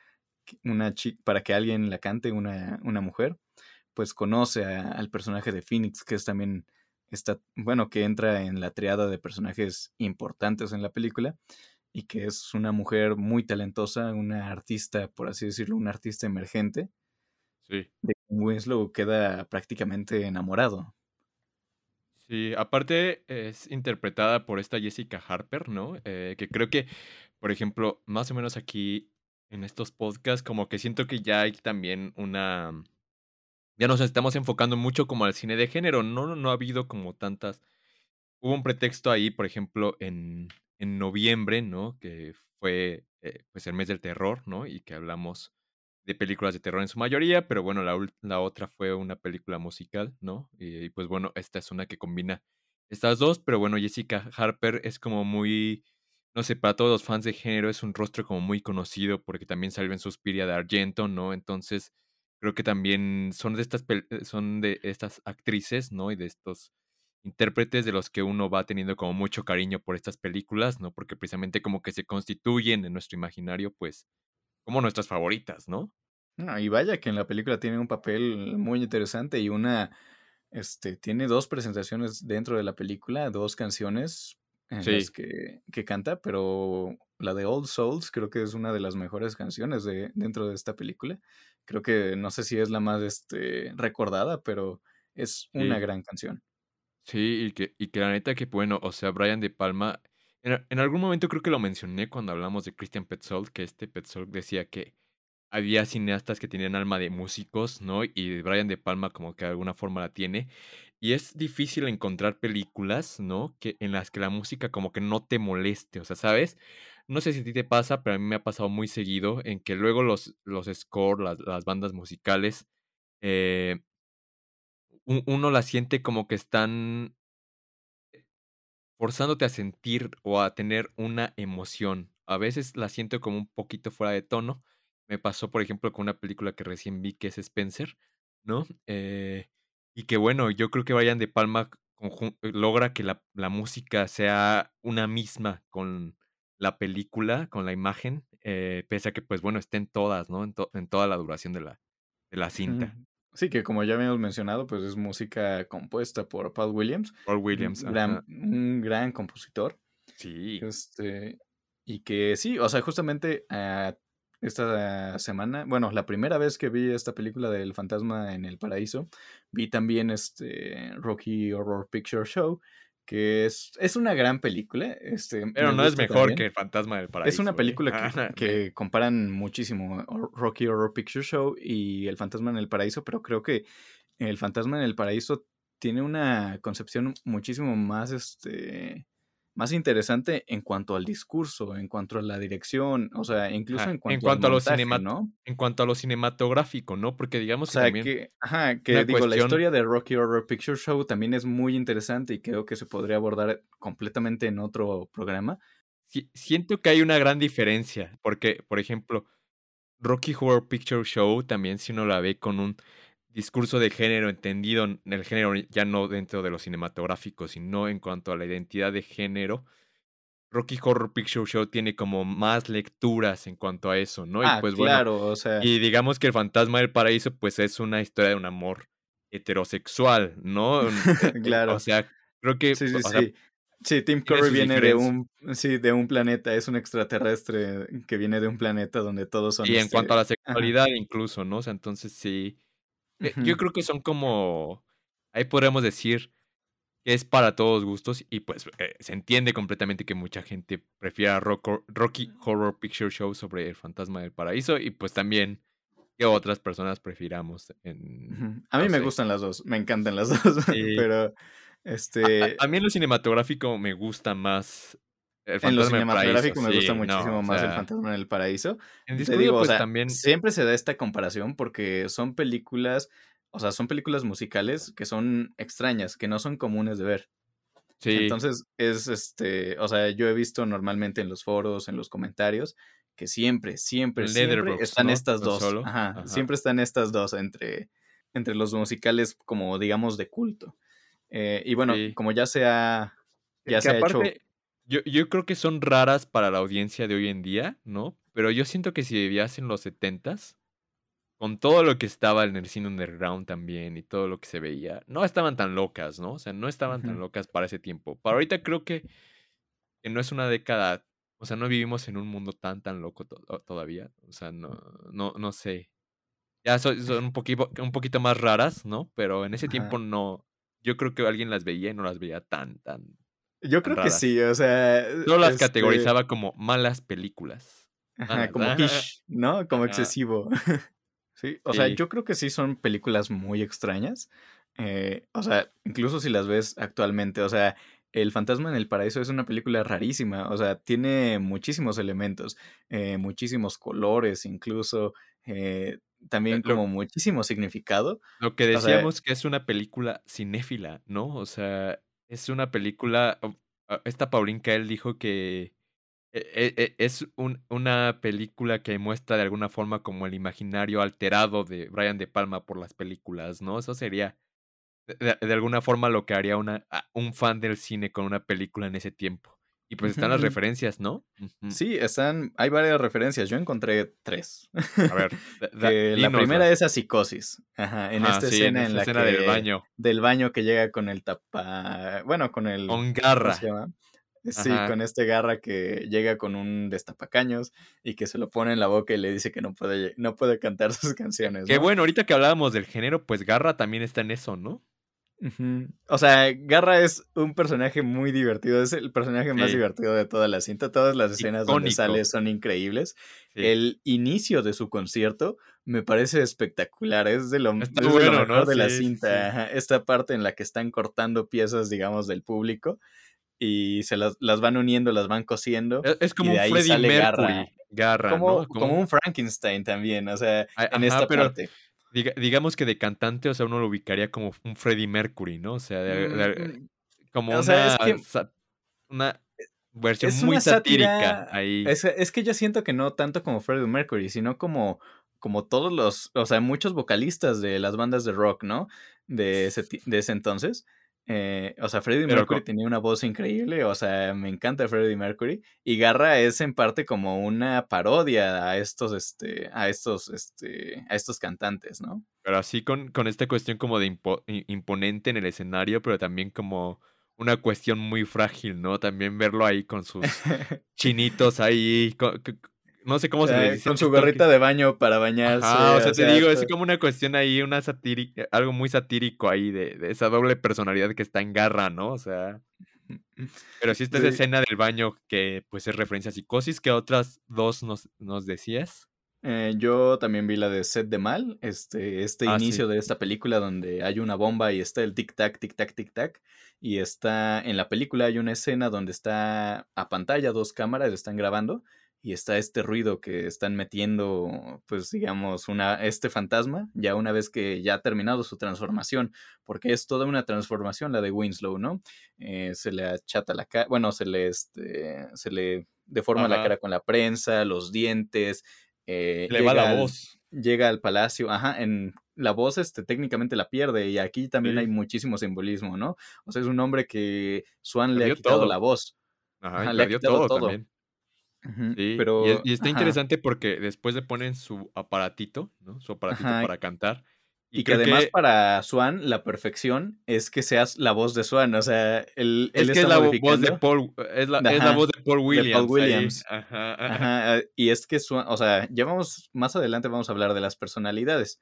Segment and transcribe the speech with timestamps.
[0.64, 3.38] una para que alguien la cante, una, una mujer,
[3.94, 6.66] pues conoce al personaje de Phoenix, que es también
[7.11, 11.37] está, bueno, que entra en la triada de personajes importantes en la película
[11.92, 16.90] y que es una mujer muy talentosa, una artista, por así decirlo, una artista emergente.
[17.68, 17.90] Sí.
[18.02, 20.94] De Winslow queda prácticamente enamorado.
[22.28, 25.96] Sí, aparte es interpretada por esta Jessica Harper, ¿no?
[26.04, 26.87] Eh, que creo que,
[27.38, 29.11] por ejemplo, más o menos aquí
[29.50, 32.85] en estos podcasts, como que siento que ya hay también una...
[33.78, 37.14] Ya nos estamos enfocando mucho como al cine de género, no, no ha habido como
[37.14, 37.61] tantas...
[38.40, 41.98] Hubo un pretexto ahí, por ejemplo, en, en noviembre, ¿no?
[41.98, 44.66] Que fue eh, pues el mes del terror, ¿no?
[44.66, 45.52] Y que hablamos
[46.04, 49.59] de películas de terror en su mayoría, pero bueno, la, la otra fue una película
[49.59, 50.48] musical, ¿no?
[50.56, 52.42] Y, pues bueno, esta es una que combina
[52.88, 55.85] estas dos, pero bueno, Jessica Harper es como muy,
[56.37, 59.46] no sé, para todos los fans de género es un rostro como muy conocido porque
[59.46, 61.33] también salió en Suspiria de Argento, ¿no?
[61.33, 61.94] Entonces,
[62.40, 63.87] creo que también son de estas,
[64.22, 66.11] son de estas actrices, ¿no?
[66.11, 66.72] Y de estos
[67.25, 70.92] intérpretes de los que uno va teniendo como mucho cariño por estas películas, ¿no?
[70.92, 74.07] Porque precisamente como que se constituyen en nuestro imaginario, pues,
[74.64, 75.92] como nuestras favoritas, ¿no?
[76.61, 79.96] y vaya que en la película tiene un papel muy interesante y una,
[80.51, 84.38] este, tiene dos presentaciones dentro de la película, dos canciones
[84.70, 88.81] en las que, que, canta, pero la de Old Souls creo que es una de
[88.81, 91.18] las mejores canciones de, dentro de esta película.
[91.64, 94.81] Creo que no sé si es la más este, recordada, pero
[95.14, 96.42] es una gran canción.
[97.05, 100.02] Sí, y que, y que la neta que bueno, o sea, Brian De Palma,
[100.42, 103.87] en, en algún momento creo que lo mencioné cuando hablamos de Christian Petzold, que este
[103.87, 104.94] Petzold decía que
[105.50, 108.05] había cineastas que tenían alma de músicos, ¿no?
[108.05, 110.48] Y Brian De Palma como que de alguna forma la tiene.
[111.00, 113.56] Y es difícil encontrar películas, ¿no?
[113.61, 116.56] Que, en las que la música como que no te moleste, o sea, ¿sabes?
[117.09, 119.40] No sé si a ti te pasa, pero a mí me ha pasado muy seguido
[119.44, 122.66] en que luego los, los scores, las, las bandas musicales,
[123.22, 123.80] eh,
[125.06, 127.14] uno la siente como que están
[128.98, 132.12] forzándote a sentir o a tener una emoción.
[132.26, 134.62] A veces la siento como un poquito fuera de tono.
[135.09, 137.96] Me pasó, por ejemplo, con una película que recién vi que es Spencer,
[138.42, 138.66] ¿no?
[138.87, 139.48] Eh,
[140.07, 141.71] que bueno, yo creo que Vayan De Palma
[142.42, 146.16] logra que la, la, música sea una misma con
[146.59, 150.45] la película, con la imagen, eh, pese a que, pues bueno, estén todas, ¿no?
[150.45, 151.81] En, en toda la duración de la,
[152.31, 152.95] de la cinta.
[153.33, 157.12] Sí, que como ya habíamos mencionado, pues es música compuesta por Paul Williams.
[157.27, 159.79] Paul Williams, un gran, un gran compositor.
[160.16, 160.59] Sí.
[160.62, 161.38] Este,
[161.85, 163.92] y que sí, o sea, justamente uh,
[164.48, 169.09] esta semana, bueno, la primera vez que vi esta película del fantasma en el paraíso,
[169.50, 172.61] vi también este Rocky Horror Picture Show,
[173.06, 174.92] que es, es una gran película.
[175.00, 177.35] Este, Pero no es mejor que El Fantasma del Paraíso.
[177.35, 180.02] Es una película que, que, comparan muchísimo
[180.35, 183.64] Rocky Horror Picture Show y El Fantasma en el Paraíso, pero creo que
[184.18, 185.46] El Fantasma en el Paraíso
[185.78, 189.06] tiene una concepción muchísimo más, este,
[189.57, 193.99] más interesante en cuanto al discurso, en cuanto a la dirección, o sea, incluso en
[193.99, 195.33] cuanto, en cuanto a lo ¿no?
[195.47, 197.16] En cuanto a lo cinematográfico, ¿no?
[197.16, 201.07] Porque digamos o sea, que, ajá, que digo, la historia de Rocky Horror Picture Show
[201.07, 205.59] también es muy interesante y creo que se podría abordar completamente en otro programa.
[206.35, 209.25] siento que hay una gran diferencia, porque, por ejemplo,
[209.99, 212.77] Rocky Horror Picture Show también si uno la ve con un
[213.37, 218.01] discurso de género entendido en el género ya no dentro de lo cinematográfico, sino en
[218.01, 219.66] cuanto a la identidad de género.
[220.51, 224.40] Rocky Horror Picture Show tiene como más lecturas en cuanto a eso, ¿no?
[224.42, 225.62] Ah, y pues claro, o sea.
[225.62, 228.88] Y digamos que el fantasma del paraíso, pues es una historia de un amor
[229.31, 230.85] heterosexual, ¿no?
[231.44, 231.75] claro.
[231.75, 232.09] O sea,
[232.40, 232.75] creo que.
[232.75, 233.35] Sí, sí, sí.
[233.85, 238.40] sí, Tim Curry viene de un, sí, de un planeta, es un extraterrestre que viene
[238.40, 239.66] de un planeta donde todos son.
[239.66, 241.59] Y en este cuanto a la sexualidad, incluso, ¿no?
[241.59, 242.57] O sea, entonces sí
[243.20, 244.85] eh, yo creo que son como,
[245.33, 246.33] ahí podríamos decir
[247.05, 251.40] que es para todos gustos y pues eh, se entiende completamente que mucha gente prefiera
[251.40, 255.62] Rocky Horror Picture Show sobre El Fantasma del Paraíso y pues también
[256.18, 257.72] que otras personas prefiramos.
[257.85, 261.35] En, a mí me gustan las dos, me encantan las dos, pero
[261.85, 262.57] este...
[262.59, 264.98] A, mí en lo cinematográfico me gusta más
[265.46, 268.78] el en lo cinematográfico me gusta muchísimo más El Fantasma en el Paraíso.
[269.06, 270.11] En Te digo, pues, también...
[270.11, 273.09] Siempre se da esta comparación porque son películas,
[273.50, 277.30] o sea, son películas musicales que son extrañas, que no son comunes de ver.
[278.00, 278.18] Sí.
[278.22, 282.76] Entonces, es este, o sea, yo he visto normalmente en los foros, en los comentarios,
[283.14, 285.12] que siempre, siempre, siempre están ¿no?
[285.12, 285.62] estas ¿No dos.
[285.87, 286.26] Ajá, Ajá.
[286.26, 287.88] siempre están estas dos entre,
[288.35, 290.76] entre los musicales como digamos de culto.
[291.30, 292.12] Eh, y bueno, Sí.
[292.14, 293.14] como ya se ha,
[293.64, 294.20] ya que se ha hecho...
[294.87, 298.16] yo, yo creo que son raras para la audiencia de hoy en día, ¿no?
[298.33, 300.57] Pero yo siento que si vivías en los setentas,
[301.38, 304.61] con todo lo que estaba en el cine underground también y todo lo que se
[304.61, 306.35] veía, no estaban tan locas, ¿no?
[306.35, 308.16] O sea, no estaban tan locas para ese tiempo.
[308.20, 309.05] Para ahorita creo que,
[310.03, 311.07] que no es una década,
[311.38, 314.12] o sea, no vivimos en un mundo tan, tan loco to- todavía.
[314.29, 314.79] O sea, no,
[315.12, 315.90] no, no sé.
[316.64, 319.11] Ya son, son un, poquito, un poquito más raras, ¿no?
[319.14, 319.70] Pero en ese Ajá.
[319.70, 320.46] tiempo no.
[320.83, 323.16] Yo creo que alguien las veía y no las veía tan, tan,
[323.68, 325.07] Yo creo que sí, o sea...
[325.26, 327.88] No las este, categorizaba como malas películas.
[328.18, 329.66] Ajá, como quiche, ¿no?
[329.68, 329.90] Como Ajá.
[329.92, 330.48] excesivo.
[331.38, 334.31] Sí, o sea, yo creo que sí son películas muy extrañas.
[334.79, 337.76] eh, o sea, incluso si las ves actualmente, o sea,
[338.12, 342.57] El Fantasma en el Paraíso es una película rarísima, o sea, tiene muchísimos elementos,
[342.88, 345.12] eh, muchísimos colores, incluso,
[345.44, 345.98] eh,
[346.31, 348.22] también Lo- como muchísimo significado.
[348.40, 351.35] Lo que O sea, decíamos que es una película cinéfila, ¿no?
[351.35, 353.38] O sea, es una película.
[353.42, 353.56] o-
[353.88, 355.74] a- Esta Pauline Kael dijo que
[356.34, 361.02] e- e- e- es un- una película que muestra de alguna forma como el imaginario
[361.02, 363.78] alterado de Brian De Palma por las películas, ¿no?
[363.78, 364.38] Eso sería
[365.08, 368.44] de, de- alguna forma lo que haría una, a- un fan del cine con una
[368.46, 369.56] película en ese tiempo.
[369.88, 371.25] Y pues están las referencias, ¿no?
[371.70, 374.68] Sí, están, hay varias referencias, yo encontré tres.
[375.11, 375.31] A ver,
[375.72, 377.62] da- la primera es a psicosis.
[377.77, 379.85] Ajá, en Ajá, esta sí, en escena en la escena del que baño.
[379.96, 383.55] del baño que llega con el tapa, bueno, con el Con ¿cómo garra.
[383.55, 383.88] se llama?
[384.44, 384.87] Sí, Ajá.
[384.88, 387.72] con este garra que llega con un destapacaños
[388.05, 390.37] y que se lo pone en la boca y le dice que no puede no
[390.37, 391.81] puede cantar sus canciones, ¿no?
[391.81, 394.85] bueno, ahorita que hablábamos del género, pues Garra también está en eso, ¿no?
[396.09, 400.49] O sea, Garra es un personaje muy divertido, es el personaje más divertido de toda
[400.49, 400.90] la cinta.
[400.90, 403.16] Todas las escenas donde sale son increíbles.
[403.55, 403.66] Sí.
[403.66, 408.49] El inicio de su concierto me parece espectacular, es de lo, es de lo mejor
[408.49, 408.64] ¿no?
[408.64, 409.66] de la Sí, cinta.
[409.70, 412.99] Esta parte en la que están cortando piezas, digamos, del público
[413.59, 416.03] y se las, las van uniendo, las van cosiendo.
[416.05, 417.46] Es, es Y como de un ahí Freddie sale Mercury.
[417.46, 417.66] Garra.
[417.88, 418.68] Garra, Como, ¿no?
[418.68, 421.70] como un Frankenstein también, o sea, en esta pero parte.
[422.16, 425.74] Diga- digamos que de cantante, o sea, uno lo ubicaría como un Freddie Mercury, ¿no?
[425.74, 426.83] O sea, de- de-
[427.33, 428.52] como o sea, es una, que sa-
[429.09, 429.40] una
[429.92, 431.48] versión es muy satírica sátira.
[431.52, 431.85] ahí.
[431.87, 434.98] Es, es que yo siento que no tanto como Freddie Mercury, sino como,
[435.38, 438.88] como todos los, o sea, muchos vocalistas de las bandas de rock, ¿no?
[439.26, 440.87] De ese, de ese entonces.
[441.28, 445.60] Eh, o sea, Freddie Mercury tenía una voz increíble, o sea, me encanta Freddie Mercury.
[445.82, 451.16] Y Garra es en parte como una parodia a estos, este, a estos, este, a
[451.16, 452.22] estos cantantes, ¿no?
[452.42, 456.50] Pero así con, con esta cuestión como de impo- imponente en el escenario, pero también
[456.50, 457.00] como
[457.36, 459.00] una cuestión muy frágil, ¿no?
[459.00, 460.22] También verlo ahí con sus
[460.96, 462.14] chinitos ahí,
[463.07, 463.88] no sé cómo se le Eh, dice.
[463.88, 465.66] con su gorrita de baño para bañarse.
[465.66, 469.49] Ajá, o sea, te digo, es como una cuestión ahí, una satírica, algo muy satírico
[469.49, 472.12] ahí de, de esa doble personalidad que está en garra, ¿no?
[472.12, 472.61] O sea,
[473.81, 474.35] pero sí está esa Sí.
[474.35, 479.09] escena del baño que pues es referencia a psicosis, que otras dos nos, nos decías.
[479.42, 482.64] Eh, yo también vi la de Set de Mal, este, este Ah, sí.
[482.64, 486.40] inicio de esta película donde hay una bomba y está el tic-tac, tic-tac, tic-tac.
[486.81, 491.37] Y está en la película hay una escena donde está a pantalla dos cámaras, están
[491.37, 491.85] grabando
[492.26, 497.48] y está este ruido que están metiendo, pues digamos, una, este fantasma, ya una vez
[497.50, 502.02] que ya ha terminado su transformación, porque es toda una transformación la de Winslow, ¿no?
[502.38, 506.76] Eh, se le achata la cara, bueno, se le, este, se le deforma la cara
[506.78, 508.64] con la prensa, los dientes.
[509.06, 510.40] eh, Le va la llega al- voz.
[510.50, 514.88] llega al palacio, ajá, en la voz este técnicamente la pierde y aquí también hay
[514.88, 516.16] muchísimo simbolismo, ¿no?
[516.44, 518.66] O sea, es un hombre que Swan le ha quitado todo.
[518.68, 519.16] la voz.
[519.60, 520.58] Ajá, le ha quitado todo, todo.
[520.68, 520.88] también.
[521.96, 526.00] Y, pero es- y está ajá, interesante porque después le ponen su aparatito, ¿no?
[526.00, 527.24] Su aparatito Ajá, para cantar.
[527.70, 531.44] Y, y que además que para Swan la perfección es que seas la voz de
[531.44, 533.72] Swan, o sea, él, es él que es la vo- voz de.
[533.72, 535.72] Paul, es la, es la Ajá, voz de Paul de Williams.
[535.72, 536.12] Paul ahí.
[536.12, 536.44] Williams.
[536.48, 537.14] Ajá, ajá.
[537.14, 540.54] Ajá, eh, y es que Swan, o sea, ya vamos, más adelante vamos a hablar
[540.54, 541.60] de las personalidades,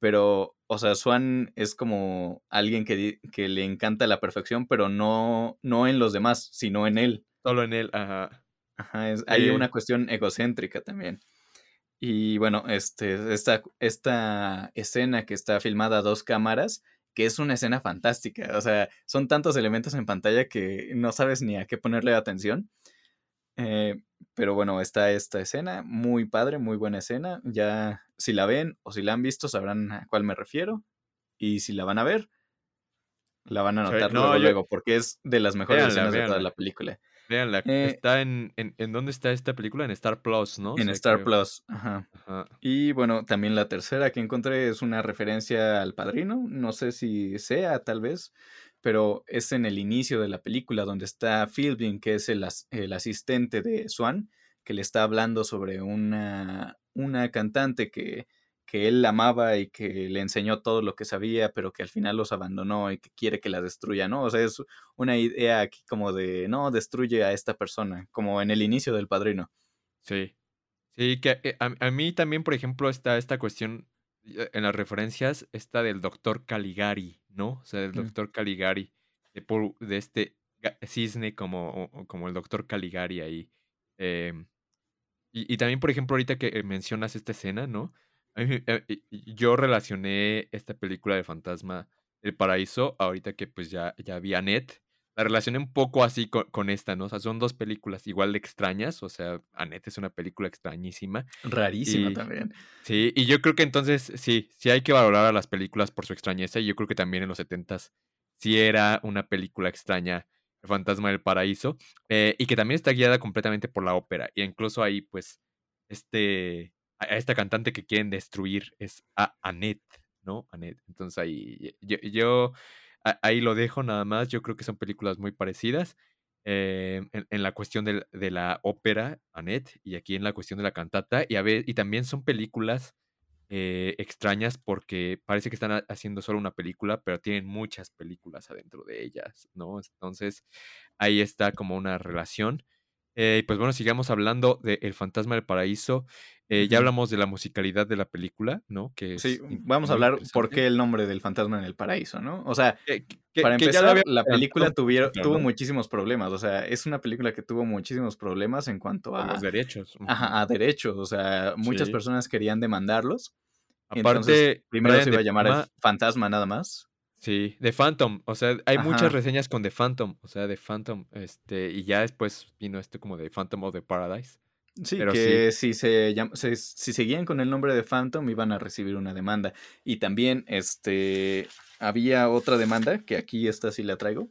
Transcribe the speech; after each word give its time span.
pero, 0.00 0.56
o 0.66 0.78
sea, 0.78 0.94
Swan 0.94 1.52
es 1.56 1.74
como 1.74 2.42
alguien 2.50 2.84
que, 2.84 3.20
que 3.32 3.48
le 3.48 3.64
encanta 3.64 4.06
la 4.06 4.20
perfección, 4.20 4.66
pero 4.68 4.88
no, 4.88 5.58
no 5.62 5.88
en 5.88 5.98
los 5.98 6.12
demás, 6.12 6.48
sino 6.52 6.86
en 6.86 6.98
él. 6.98 7.24
Solo 7.44 7.62
en 7.64 7.72
él, 7.72 7.90
ajá. 7.92 8.44
Ajá, 8.78 9.10
es- 9.10 9.24
hay 9.26 9.50
una 9.50 9.70
cuestión 9.70 10.08
egocéntrica 10.10 10.80
también. 10.80 11.20
Y 12.00 12.38
bueno, 12.38 12.64
este, 12.68 13.34
esta, 13.34 13.62
esta 13.80 14.70
escena 14.74 15.26
que 15.26 15.34
está 15.34 15.60
filmada 15.60 15.98
a 15.98 16.02
dos 16.02 16.22
cámaras, 16.24 16.82
que 17.14 17.26
es 17.26 17.38
una 17.40 17.54
escena 17.54 17.80
fantástica. 17.80 18.56
O 18.56 18.60
sea, 18.60 18.88
son 19.06 19.28
tantos 19.28 19.56
elementos 19.56 19.94
en 19.94 20.06
pantalla 20.06 20.48
que 20.48 20.92
no 20.94 21.12
sabes 21.12 21.42
ni 21.42 21.56
a 21.56 21.66
qué 21.66 21.78
ponerle 21.78 22.14
atención. 22.14 22.70
Eh, 23.56 23.96
pero 24.34 24.54
bueno, 24.54 24.80
está 24.80 25.10
esta 25.12 25.40
escena, 25.40 25.82
muy 25.82 26.26
padre, 26.26 26.58
muy 26.58 26.76
buena 26.76 26.98
escena. 26.98 27.40
Ya 27.44 28.02
si 28.18 28.32
la 28.32 28.46
ven 28.46 28.78
o 28.84 28.92
si 28.92 29.02
la 29.02 29.14
han 29.14 29.22
visto 29.22 29.48
sabrán 29.48 29.92
a 29.92 30.06
cuál 30.08 30.24
me 30.24 30.34
refiero. 30.36 30.84
Y 31.38 31.60
si 31.60 31.72
la 31.72 31.84
van 31.84 31.98
a 31.98 32.04
ver, 32.04 32.30
La 33.44 33.62
van 33.62 33.78
a 33.78 33.86
Sí, 33.86 33.92
notar 33.92 34.12
no, 34.12 34.20
luego, 34.20 34.36
yo- 34.36 34.42
luego, 34.42 34.66
porque 34.66 34.96
es 34.96 35.20
de 35.24 35.40
las 35.40 35.56
mejores 35.56 35.78
Véanla, 35.78 36.10
escenas 36.10 36.14
de 36.14 36.26
toda 36.26 36.40
la 36.40 36.50
película. 36.52 37.00
Véanla, 37.28 37.62
Eh, 37.66 37.86
está 37.94 38.20
en, 38.22 38.52
en, 38.56 38.74
¿en 38.78 38.92
dónde 38.92 39.10
está 39.10 39.30
esta 39.32 39.54
película? 39.54 39.84
En 39.84 39.90
Star 39.90 40.22
Plus, 40.22 40.58
¿no? 40.58 40.74
O 40.74 40.78
en 40.78 40.84
sea, 40.84 40.92
Star 40.94 41.16
creo. 41.16 41.26
Plus, 41.26 41.62
ajá. 41.68 42.08
Ajá. 42.12 42.46
Y 42.60 42.92
bueno, 42.92 43.24
también 43.24 43.54
la 43.54 43.68
tercera 43.68 44.10
que 44.10 44.20
encontré 44.20 44.68
es 44.68 44.82
una 44.82 45.02
referencia 45.02 45.82
al 45.82 45.94
padrino. 45.94 46.44
No 46.48 46.72
sé 46.72 46.92
si 46.92 47.38
sea, 47.38 47.80
tal 47.84 48.00
vez, 48.00 48.32
pero 48.80 49.24
es 49.26 49.52
en 49.52 49.66
el 49.66 49.78
inicio 49.78 50.20
de 50.20 50.28
la 50.28 50.42
película 50.42 50.84
donde 50.84 51.04
está 51.04 51.46
Philbin, 51.46 52.00
que 52.00 52.14
es 52.14 52.28
el, 52.28 52.44
as- 52.44 52.66
el 52.70 52.92
asistente 52.92 53.60
de 53.62 53.88
Swan, 53.88 54.30
que 54.64 54.74
le 54.74 54.80
está 54.82 55.02
hablando 55.02 55.44
sobre 55.44 55.82
una, 55.82 56.78
una 56.94 57.30
cantante 57.30 57.90
que, 57.90 58.26
que 58.68 58.88
él 58.88 59.04
amaba 59.06 59.56
y 59.56 59.68
que 59.70 59.88
le 60.10 60.20
enseñó 60.20 60.60
todo 60.62 60.82
lo 60.82 60.94
que 60.94 61.06
sabía, 61.06 61.52
pero 61.54 61.72
que 61.72 61.82
al 61.82 61.88
final 61.88 62.16
los 62.18 62.32
abandonó 62.32 62.92
y 62.92 62.98
que 62.98 63.10
quiere 63.16 63.40
que 63.40 63.48
la 63.48 63.62
destruya, 63.62 64.08
¿no? 64.08 64.22
O 64.24 64.30
sea, 64.30 64.42
es 64.44 64.62
una 64.96 65.16
idea 65.16 65.60
aquí 65.62 65.80
como 65.88 66.12
de, 66.12 66.48
no, 66.48 66.70
destruye 66.70 67.24
a 67.24 67.32
esta 67.32 67.54
persona, 67.54 68.06
como 68.12 68.42
en 68.42 68.50
el 68.50 68.62
inicio 68.62 68.94
del 68.94 69.08
padrino. 69.08 69.50
Sí. 70.02 70.36
Sí, 70.96 71.20
que 71.20 71.40
eh, 71.44 71.56
a, 71.60 71.74
a 71.86 71.90
mí 71.90 72.12
también, 72.12 72.44
por 72.44 72.54
ejemplo, 72.54 72.88
está 72.90 73.18
esta 73.18 73.38
cuestión 73.38 73.88
eh, 74.24 74.50
en 74.52 74.64
las 74.64 74.74
referencias, 74.74 75.48
esta 75.52 75.82
del 75.82 76.00
doctor 76.00 76.44
Caligari, 76.44 77.22
¿no? 77.30 77.60
O 77.62 77.64
sea, 77.64 77.80
del 77.80 77.92
Mm. 77.92 77.94
doctor 77.94 78.32
Caligari, 78.32 78.92
de, 79.34 79.42
por- 79.42 79.78
de 79.80 79.96
este 79.96 80.36
cisne 80.86 81.34
como, 81.36 81.90
como 82.08 82.28
el 82.28 82.34
doctor 82.34 82.66
Caligari 82.66 83.20
ahí. 83.20 83.50
em, 83.98 84.46
y, 85.32 85.52
y 85.52 85.56
también, 85.58 85.80
por 85.80 85.90
ejemplo, 85.90 86.14
ahorita 86.14 86.38
que 86.38 86.48
eh, 86.48 86.62
mencionas 86.62 87.16
esta 87.16 87.32
escena, 87.32 87.66
¿no? 87.66 87.92
Eh, 88.38 89.02
yo 89.10 89.56
relacioné 89.56 90.48
esta 90.52 90.74
película 90.74 91.16
de 91.16 91.24
Fantasma 91.24 91.88
del 92.22 92.34
Paraíso, 92.36 92.96
ahorita 92.98 93.32
que 93.34 93.46
pues 93.46 93.70
ya, 93.70 93.94
ya 93.98 94.18
vi 94.18 94.34
a 94.34 94.38
Annette, 94.38 94.80
la 95.16 95.24
relacioné 95.24 95.58
un 95.58 95.72
poco 95.72 96.04
así 96.04 96.28
con, 96.28 96.44
con 96.50 96.70
esta, 96.70 96.94
¿no? 96.94 97.06
O 97.06 97.08
sea, 97.08 97.18
son 97.18 97.40
dos 97.40 97.52
películas 97.52 98.06
igual 98.06 98.32
de 98.32 98.38
extrañas, 98.38 99.02
o 99.02 99.08
sea, 99.08 99.42
Annette 99.52 99.88
es 99.88 99.98
una 99.98 100.10
película 100.10 100.46
extrañísima. 100.46 101.26
Rarísima 101.42 102.10
Y 102.10 102.14
también. 102.14 102.54
sí, 102.84 103.12
y 103.16 103.26
yo 103.26 103.40
creo 103.40 103.56
que 103.56 103.64
entonces 103.64 104.12
sí, 104.14 104.48
sí 104.56 104.70
hay 104.70 104.82
que 104.82 104.92
valorar 104.92 105.26
a 105.26 105.32
las 105.32 105.48
películas 105.48 105.90
por 105.90 106.06
su 106.06 106.12
extrañeza, 106.12 106.60
y 106.60 106.66
yo 106.66 106.76
creo 106.76 106.86
que 106.86 106.94
también 106.94 107.24
en 107.24 107.28
los 107.28 107.38
setentas 107.38 107.92
sí 108.40 108.60
era 108.60 109.00
una 109.02 109.26
película 109.28 109.68
extraña, 109.68 110.28
El 110.62 110.68
Fantasma 110.68 111.08
del 111.08 111.20
Paraíso, 111.20 111.76
eh, 112.08 112.36
y 112.38 112.46
que 112.46 112.54
también 112.54 112.76
está 112.76 112.92
guiada 112.92 113.18
completamente 113.18 113.66
por 113.66 113.84
la 113.84 113.94
ópera, 113.94 114.30
y 114.36 114.42
incluso 114.42 114.84
ahí 114.84 115.00
pues 115.00 115.40
este, 115.88 116.72
a 116.98 117.16
esta 117.16 117.34
cantante 117.34 117.72
que 117.72 117.84
quieren 117.86 118.10
destruir 118.10 118.72
es 118.78 119.04
a 119.16 119.36
Annette, 119.42 119.82
¿no? 120.22 120.48
Annette. 120.50 120.80
Entonces 120.88 121.18
ahí 121.18 121.74
yo, 121.80 121.96
yo 122.02 122.52
ahí 123.22 123.40
lo 123.40 123.54
dejo 123.54 123.82
nada 123.82 124.04
más, 124.04 124.28
yo 124.28 124.42
creo 124.42 124.56
que 124.56 124.64
son 124.64 124.76
películas 124.76 125.18
muy 125.18 125.32
parecidas. 125.32 125.96
eh, 126.50 127.02
en, 127.12 127.42
la 127.42 127.52
cuestión 127.52 127.84
del- 127.84 128.06
de, 128.12 128.30
la 128.30 128.60
ópera, 128.62 129.20
Annette, 129.34 129.80
y 129.84 129.96
aquí 129.96 130.14
en 130.16 130.24
la 130.24 130.32
cuestión 130.32 130.56
de 130.58 130.62
la 130.64 130.72
cantata, 130.72 131.24
y, 131.28 131.34
a 131.36 131.42
ver, 131.42 131.64
y 131.68 131.74
también 131.74 132.04
son 132.06 132.24
películas 132.24 132.94
eh, 133.50 133.94
extrañas 133.98 134.58
porque 134.58 135.20
parece 135.26 135.50
que 135.50 135.56
están 135.56 135.72
ha- 135.72 135.84
haciendo 135.88 136.22
solo 136.22 136.38
una 136.38 136.52
película, 136.52 137.00
pero 137.02 137.20
tienen 137.20 137.46
muchas 137.46 137.90
películas 137.90 138.50
adentro 138.50 138.84
de 138.84 139.02
ellas, 139.04 139.48
¿no? 139.54 139.78
Entonces, 139.80 140.44
ahí 140.98 141.20
está 141.20 141.52
como 141.52 141.76
una 141.76 141.98
relación. 141.98 142.62
Eh, 143.20 143.42
pues 143.48 143.58
bueno, 143.58 143.72
sigamos 143.72 144.10
hablando 144.10 144.60
de 144.62 144.78
El 144.80 144.94
Fantasma 144.94 145.34
del 145.34 145.42
Paraíso. 145.44 146.06
Eh, 146.48 146.68
ya 146.70 146.78
hablamos 146.78 147.10
de 147.10 147.16
la 147.16 147.26
musicalidad 147.26 147.86
de 147.86 147.96
la 147.96 148.04
película, 148.04 148.62
¿no? 148.68 148.92
Que 148.94 149.18
Sí, 149.18 149.40
in- 149.50 149.60
vamos 149.64 149.90
a 149.90 149.94
hablar 149.94 150.18
por 150.32 150.48
qué 150.48 150.66
el 150.68 150.76
nombre 150.76 151.06
del 151.08 151.20
fantasma 151.20 151.58
en 151.58 151.64
el 151.64 151.74
paraíso, 151.74 152.20
¿no? 152.20 152.42
O 152.46 152.54
sea, 152.54 152.78
Que, 152.86 153.04
que- 153.34 153.42
para 153.42 153.56
empezar, 153.56 153.86
había 153.86 154.02
la 154.06 154.22
película 154.24 154.70
tuvieron, 154.70 155.10
tuvo 155.12 155.38
muchísimos 155.40 155.88
problemas. 155.88 156.30
O 156.32 156.38
sea, 156.38 156.64
es 156.64 156.86
una 156.86 157.00
película 157.00 157.32
que 157.34 157.42
tuvo 157.42 157.64
muchísimos 157.66 158.16
problemas 158.16 158.68
en 158.68 158.78
cuanto 158.78 159.10
los 159.10 159.36
a, 159.38 159.40
derechos. 159.40 159.96
ujú. 159.96 160.04
ajá, 160.08 160.40
a 160.40 160.46
derechos. 160.46 160.96
O 160.96 161.04
sea, 161.04 161.54
muchas 161.56 161.88
Sí. 161.88 161.92
personas 161.92 162.28
querían 162.28 162.60
demandarlos. 162.60 163.34
Y 163.94 163.98
entonces, 163.98 164.42
Aparte, 164.50 164.64
primero 164.70 165.02
se 165.02 165.10
iba 165.10 165.18
a 165.18 165.22
llamar 165.22 165.46
el 165.48 165.54
fantasma 165.80 166.28
nada 166.28 166.46
más. 166.46 166.88
Sí, 167.18 167.56
The 167.60 167.72
Phantom. 167.72 168.22
O 168.24 168.34
sea, 168.34 168.56
hay 168.66 168.78
muchas 168.78 169.12
reseñas 169.12 169.48
con 169.48 169.62
The 169.62 169.70
Phantom. 169.70 170.16
O 170.22 170.28
sea, 170.28 170.46
The 170.48 170.56
Phantom. 170.56 171.04
Este, 171.12 171.70
y 171.70 171.84
ya 171.84 172.00
después 172.00 172.46
vino 172.58 172.78
esto 172.78 172.98
como 173.00 173.16
The 173.16 173.30
Phantom 173.30 173.64
of 173.64 173.72
the 173.74 173.82
Paradise. 173.82 174.38
Sí, 174.84 174.96
Pero 174.96 175.10
sí, 175.12 175.18
que 175.18 175.50
si 175.52 175.74
se, 175.74 176.14
llam- 176.14 176.34
se- 176.36 176.54
si 176.54 176.92
seguían 176.92 177.24
con 177.24 177.40
el 177.40 177.50
nombre 177.50 177.74
de 177.74 177.82
Phantom 177.82 178.28
iban 178.30 178.52
a 178.52 178.58
recibir 178.60 178.94
una 178.94 179.12
demanda. 179.12 179.52
Y 179.84 179.96
también 179.96 180.44
este 180.46 181.48
había 181.80 182.28
otra 182.28 182.56
demanda, 182.58 183.00
que 183.04 183.16
aquí 183.16 183.48
esta 183.48 183.72
sí 183.72 183.82
la 183.82 183.96
traigo, 183.96 184.28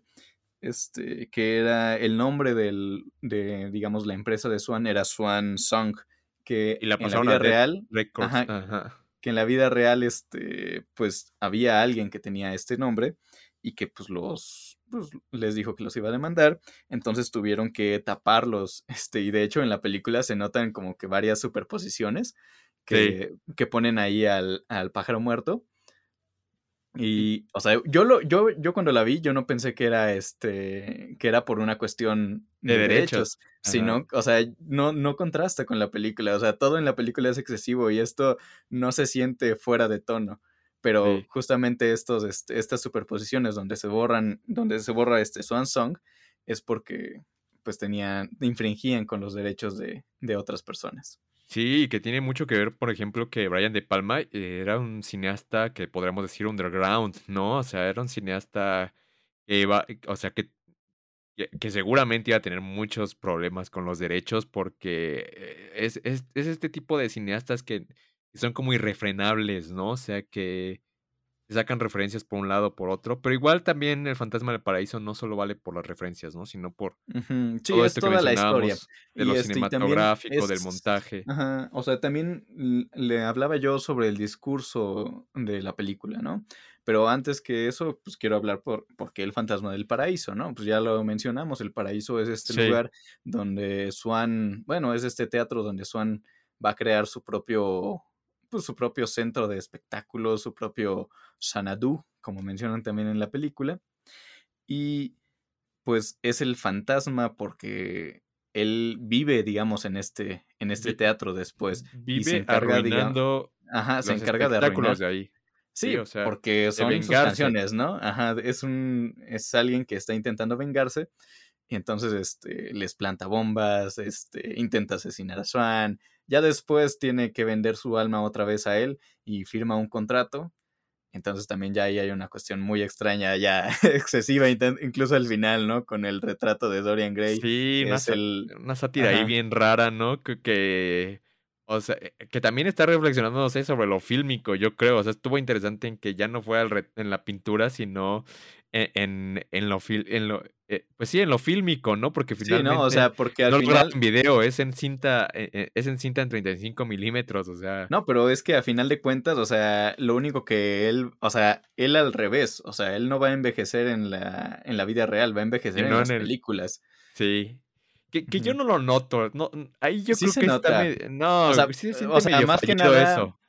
este, 0.61 1.29
que 1.29 1.57
era 1.57 1.97
el 1.97 2.15
nombre 2.15 2.53
del, 2.53 3.03
de, 3.21 3.69
digamos, 3.71 4.05
la 4.05 4.13
empresa 4.13 4.47
de 4.47 4.59
Swan 4.59 4.87
era 4.87 5.03
Swan 5.03 5.57
Song, 5.57 5.97
que 6.45 6.77
y 6.81 6.85
la 6.85 6.95
en 6.95 7.11
la 7.11 7.19
vida 7.21 7.39
real, 7.39 7.85
Records. 7.89 8.33
ajá, 8.33 8.45
Ajá. 8.47 9.05
Que 9.27 9.31
en 9.31 9.35
la 9.35 9.45
vida 9.45 9.69
real, 9.69 10.03
este, 10.03 10.85
pues 10.95 11.33
había 11.39 11.81
alguien 11.81 12.09
que 12.09 12.19
tenía 12.19 12.53
este 12.53 12.77
nombre 12.77 13.15
y 13.61 13.73
que 13.75 13.87
pues 13.87 14.09
los, 14.09 14.79
pues, 14.89 15.09
les 15.31 15.55
dijo 15.55 15.75
que 15.75 15.83
los 15.83 15.95
iba 15.97 16.09
a 16.09 16.11
demandar, 16.11 16.59
entonces 16.89 17.31
tuvieron 17.31 17.71
que 17.73 17.99
taparlos, 17.99 18.85
este, 19.09 19.21
y 19.21 19.31
de 19.31 19.43
hecho 19.43 19.61
en 19.61 19.69
la 19.69 19.81
película 19.81 20.23
se 20.23 20.35
notan 20.35 20.71
como 20.71 20.97
que 20.97 21.07
varias 21.07 21.39
superposiciones 21.41 22.35
Sí. 22.89 23.17
que, 23.17 23.35
que 23.55 23.67
ponen 23.67 23.99
ahí 23.99 24.25
al, 24.25 24.65
al 24.69 24.91
pájaro 24.91 25.19
muerto. 25.19 25.63
Y- 26.95 27.45
o 27.53 27.59
sea, 27.59 27.79
yo 27.85 28.03
lo, 28.03 28.21
yo, 28.21 28.49
yo 28.49 28.73
cuando 28.73 28.91
la 28.91 29.03
vi, 29.03 29.21
yo 29.21 29.31
no 29.33 29.45
pensé 29.45 29.75
que 29.75 29.85
era 29.85 30.13
este, 30.13 31.15
que 31.19 31.27
era 31.27 31.45
por 31.45 31.59
una 31.59 31.77
cuestión 31.77 32.47
De 32.61 32.73
de 32.73 32.79
derechos. 32.87 33.37
sino, 33.61 34.07
o 34.11 34.21
sea, 34.21 34.39
no, 34.59 34.93
no 34.93 35.15
contrasta 35.15 35.65
con 35.65 35.77
la 35.79 35.91
película, 35.91 36.35
o 36.35 36.39
sea, 36.39 36.53
todo 36.57 36.77
en 36.77 36.85
la 36.85 36.95
película 36.95 37.29
es 37.29 37.37
excesivo 37.37 37.91
y 37.91 37.99
esto 37.99 38.37
no 38.69 38.91
se 38.91 39.05
siente 39.05 39.55
fuera 39.55 39.87
de 39.87 39.99
tono, 39.99 40.41
pero 40.81 41.17
Sí. 41.17 41.25
justamente 41.29 41.91
estos, 41.91 42.23
este, 42.23 42.57
estas 42.57 42.81
superposiciones 42.81 43.53
donde 43.55 43.75
se 43.75 43.87
borran, 43.87 44.41
donde 44.47 44.79
se 44.79 44.91
borra 44.91 45.21
este 45.21 45.43
Swan 45.43 45.67
Song, 45.67 45.97
es 46.47 46.61
porque 46.61 47.21
pues 47.61 47.77
tenían, 47.77 48.29
infringían 48.39 49.05
con 49.05 49.19
los 49.19 49.33
derechos 49.33 49.77
de, 49.77 50.05
de 50.21 50.35
otras 50.37 50.63
personas. 50.63 51.19
Sí, 51.49 51.87
que 51.89 52.01
tiene 52.01 52.19
mucho 52.19 52.45
que 52.45 52.55
ver, 52.57 52.75
por 52.75 52.89
ejemplo, 52.91 53.29
que 53.29 53.47
Brian 53.47 53.71
De 53.71 53.81
Palma 53.81 54.19
eh, 54.19 54.59
era 54.61 54.77
un 54.79 55.01
cineasta 55.01 55.73
que 55.73 55.87
podríamos 55.87 56.23
decir 56.23 56.45
underground, 56.45 57.15
¿no? 57.27 57.57
O 57.59 57.63
sea, 57.63 57.87
era 57.89 58.01
un 58.01 58.09
cineasta 58.09 58.93
que 59.47 59.61
iba, 59.61 59.85
o 60.07 60.15
sea, 60.17 60.31
que, 60.31 60.51
que, 61.59 61.71
seguramente 61.71 62.31
iba 62.31 62.37
a 62.37 62.41
tener 62.41 62.61
muchos 62.61 63.15
problemas 63.15 63.69
con 63.69 63.85
los 63.85 63.99
derechos 63.99 64.45
porque 64.45 65.29
eh, 65.37 65.71
es, 65.75 66.01
es, 66.03 66.25
es 66.33 66.47
este 66.47 66.69
tipo 66.69 66.97
de 66.97 67.09
cineastas 67.09 67.63
que 67.63 67.87
son 68.33 68.53
como 68.53 68.73
irrefrenables, 68.73 69.71
¿no? 69.71 69.91
O 69.91 69.97
sea, 69.97 70.23
que 70.23 70.81
sacan 71.53 71.79
referencias 71.79 72.23
por 72.23 72.39
un 72.39 72.49
lado 72.49 72.67
o 72.67 72.75
por 72.75 72.89
otro, 72.89 73.21
pero 73.21 73.33
igual 73.35 73.63
también 73.63 74.07
El 74.07 74.15
Fantasma 74.15 74.51
del 74.51 74.61
Paraíso 74.61 74.99
no 74.99 75.15
solo 75.15 75.35
vale 75.35 75.55
por 75.55 75.75
las 75.75 75.85
referencias, 75.87 76.35
¿no? 76.35 76.45
Sino 76.45 76.73
por 76.73 76.97
Sí, 77.63 77.63
todo 77.67 77.85
es 77.85 77.93
esto 77.93 78.09
que 78.09 78.17
toda 78.17 78.21
la 78.21 78.33
historia. 78.33 78.75
de 79.15 79.25
Y 79.25 79.25
lo 79.25 79.35
este, 79.35 79.43
cinematográfico, 79.43 80.47
del 80.47 80.61
montaje. 80.61 81.29
ajá, 81.29 81.69
o 81.73 81.83
sea, 81.83 81.99
también 81.99 82.45
le 82.93 83.23
hablaba 83.23 83.57
yo 83.57 83.79
sobre 83.79 84.07
el 84.07 84.17
discurso 84.17 85.27
de 85.33 85.61
la 85.61 85.75
película, 85.75 86.19
¿no? 86.21 86.45
Pero 86.83 87.09
antes 87.09 87.41
que 87.41 87.67
eso, 87.67 87.99
pues 88.03 88.15
quiero 88.15 88.37
hablar 88.37 88.61
por, 88.61 88.85
por 88.95 89.11
qué 89.11 89.23
el 89.23 89.33
fantasma 89.33 89.71
del 89.73 89.87
paraíso, 89.87 90.35
¿no? 90.35 90.55
Pues 90.55 90.65
ya 90.67 90.79
lo 90.79 91.03
mencionamos, 91.03 91.59
el 91.61 91.73
paraíso 91.73 92.19
es 92.21 92.29
este 92.29 92.53
Sí, 92.53 92.61
lugar 92.61 92.91
donde 93.25 93.91
Swan, 93.91 94.63
bueno, 94.65 94.93
es 94.93 95.03
este 95.03 95.27
teatro 95.27 95.63
donde 95.63 95.83
Swan 95.85 96.23
va 96.63 96.71
a 96.71 96.75
crear 96.75 97.05
su 97.07 97.23
propio, 97.23 98.03
pues 98.49 98.65
su 98.65 98.75
propio 98.75 99.07
centro 99.07 99.47
de 99.47 99.57
espectáculos, 99.57 100.41
su 100.41 100.53
propio 100.53 101.09
Sanadu, 101.37 102.05
como 102.21 102.41
mencionan 102.41 102.83
también 102.83 103.07
en 103.07 103.19
la 103.19 103.31
película. 103.31 103.79
Y 104.65 105.15
pues 105.83 106.19
es 106.21 106.41
el 106.41 106.55
fantasma 106.55 107.35
porque 107.37 108.23
él 108.53 108.97
vive, 108.99 109.43
digamos, 109.43 109.85
en 109.85 109.97
este, 109.97 110.45
en 110.59 110.71
este 110.71 110.93
teatro 110.93 111.33
después 111.33 111.85
y 112.05 112.23
se 112.23 112.31
vive 112.31 112.37
encarga, 112.39 112.81
digamos, 112.81 113.49
ajá, 113.71 114.01
se 114.01 114.13
los 114.13 114.21
encarga 114.21 114.49
de 114.49 114.55
espectáculos 114.55 115.01
arruinar. 115.01 115.13
de 115.13 115.17
ahí. 115.19 115.31
Sí, 115.73 115.91
Sí, 115.91 115.97
o 115.97 116.05
sea, 116.07 116.25
porque 116.25 116.71
son 116.71 116.91
sus 117.03 117.11
canciones, 117.11 117.71
¿no? 117.71 117.99
Ajá, 118.01 118.35
es 118.43 118.63
un, 118.63 119.15
es 119.27 119.53
alguien 119.53 119.85
que 119.85 119.95
está 119.95 120.15
intentando 120.15 120.57
vengarse 120.57 121.09
y 121.67 121.75
entonces, 121.75 122.13
este, 122.13 122.73
les 122.73 122.95
planta 122.95 123.27
bombas, 123.27 123.97
este, 123.97 124.59
intenta 124.59 124.95
asesinar 124.95 125.39
a 125.39 125.43
Swan, 125.43 125.99
ya 126.27 126.41
después 126.41 126.99
tiene 126.99 127.31
que 127.31 127.45
vender 127.45 127.75
su 127.75 127.97
alma 127.97 128.23
otra 128.23 128.45
vez 128.45 128.67
a 128.67 128.77
él 128.79 128.99
y 129.25 129.45
firma 129.45 129.75
un 129.75 129.89
contrato 129.89 130.53
entonces 131.13 131.47
también 131.47 131.73
ya 131.73 131.85
ahí 131.85 131.99
hay 131.99 132.11
una 132.11 132.27
cuestión 132.27 132.61
muy 132.61 132.81
extraña, 132.81 133.35
ya 133.37 133.69
excesiva, 133.83 134.47
incluso 134.49 135.15
al 135.15 135.27
final, 135.27 135.67
¿no? 135.67 135.85
Con 135.85 136.05
el 136.05 136.21
retrato 136.21 136.69
de 136.69 136.81
Dorian 136.81 137.13
Gray, 137.13 137.39
Sí, 137.39 137.83
una, 137.85 137.97
el... 138.07 138.51
una 138.59 138.75
sátira 138.75 139.09
ahí 139.09 139.25
bien 139.25 139.51
rara, 139.51 139.89
¿no? 139.89 140.21
Que, 140.21 140.39
que, 140.41 141.21
o 141.65 141.81
sea, 141.81 141.97
eh, 141.99 142.13
que 142.29 142.39
también 142.39 142.67
está 142.67 142.85
reflexionando, 142.85 143.39
no 143.39 143.49
sé, 143.49 143.63
sobre 143.63 143.87
lo 143.87 143.99
fílmico, 143.99 144.55
yo 144.55 144.75
creo. 144.75 144.97
O 144.97 145.03
sea, 145.03 145.11
estuvo 145.11 145.37
interesante 145.37 145.87
en 145.87 145.97
que 145.97 146.15
ya 146.15 146.27
no 146.27 146.41
fue 146.41 146.59
al 146.59 146.69
re- 146.69 146.91
en 146.95 147.09
la 147.09 147.23
pintura, 147.23 147.69
sino 147.69 148.23
en, 148.71 149.45
en, 149.51 149.69
lo, 149.69 149.79
en 149.89 150.27
lo 150.27 150.43
eh, 150.69 150.85
pues 150.97 151.09
sí, 151.09 151.21
en 151.21 151.29
lo 151.29 151.37
fílmico, 151.37 151.95
¿no? 151.95 152.11
Porque 152.11 152.35
finalmente 152.35 152.71
Sí, 152.71 152.75
no, 152.77 152.83
o 152.83 152.89
sea, 152.89 153.13
porque 153.13 153.45
al 153.45 153.51
no 153.51 153.57
lo 153.59 153.67
final... 153.67 153.91
en 153.93 153.99
video, 154.01 154.41
es 154.41 154.59
en 154.59 154.73
cinta, 154.73 155.29
eh, 155.33 155.49
eh, 155.53 155.71
es 155.75 155.87
en 155.87 155.97
cinta 155.97 156.21
en 156.21 156.27
35 156.27 156.85
milímetros, 156.85 157.47
o 157.47 157.55
sea. 157.55 157.87
No, 157.89 158.05
pero 158.05 158.29
es 158.29 158.43
que 158.43 158.55
a 158.55 158.61
final 158.63 158.89
de 158.89 158.99
cuentas, 158.99 159.37
o 159.37 159.45
sea, 159.45 159.95
lo 159.97 160.13
único 160.15 160.43
que 160.43 160.89
él, 160.89 161.11
o 161.21 161.29
sea, 161.29 161.61
él 161.77 161.95
al 161.95 162.11
revés, 162.11 162.61
o 162.65 162.73
sea, 162.73 162.97
él 162.97 163.07
no 163.07 163.17
va 163.17 163.29
a 163.29 163.33
envejecer 163.33 163.87
en 163.87 164.09
la, 164.09 164.61
en 164.65 164.75
la 164.75 164.83
vida 164.83 165.05
real, 165.05 165.35
va 165.35 165.39
a 165.39 165.43
envejecer 165.43 165.85
en 165.85 165.91
las 165.93 166.09
el- 166.09 166.19
películas. 166.19 166.81
Sí. 167.13 167.59
Que, 168.11 168.25
que 168.25 168.39
yo 168.41 168.53
no 168.53 168.63
lo 168.65 168.79
noto. 168.79 169.29
No, 169.33 169.49
ahí 169.79 170.03
yo 170.03 170.15
Sí 170.15 170.25
creo 170.25 170.33
se 170.33 170.41
que 170.41 170.47
nota. 170.47 170.67
está 170.69 171.05
medio- 171.05 171.09
No, 171.17 171.49
O 171.49 171.53
sea, 171.53 171.67
sí 171.71 171.93
se 171.93 172.05
o 172.07 172.19
sea, 172.21 172.35
medio 172.35 172.47
más 172.47 172.59
que 172.61 172.75
nada, 172.75 173.13
eso. 173.13 173.39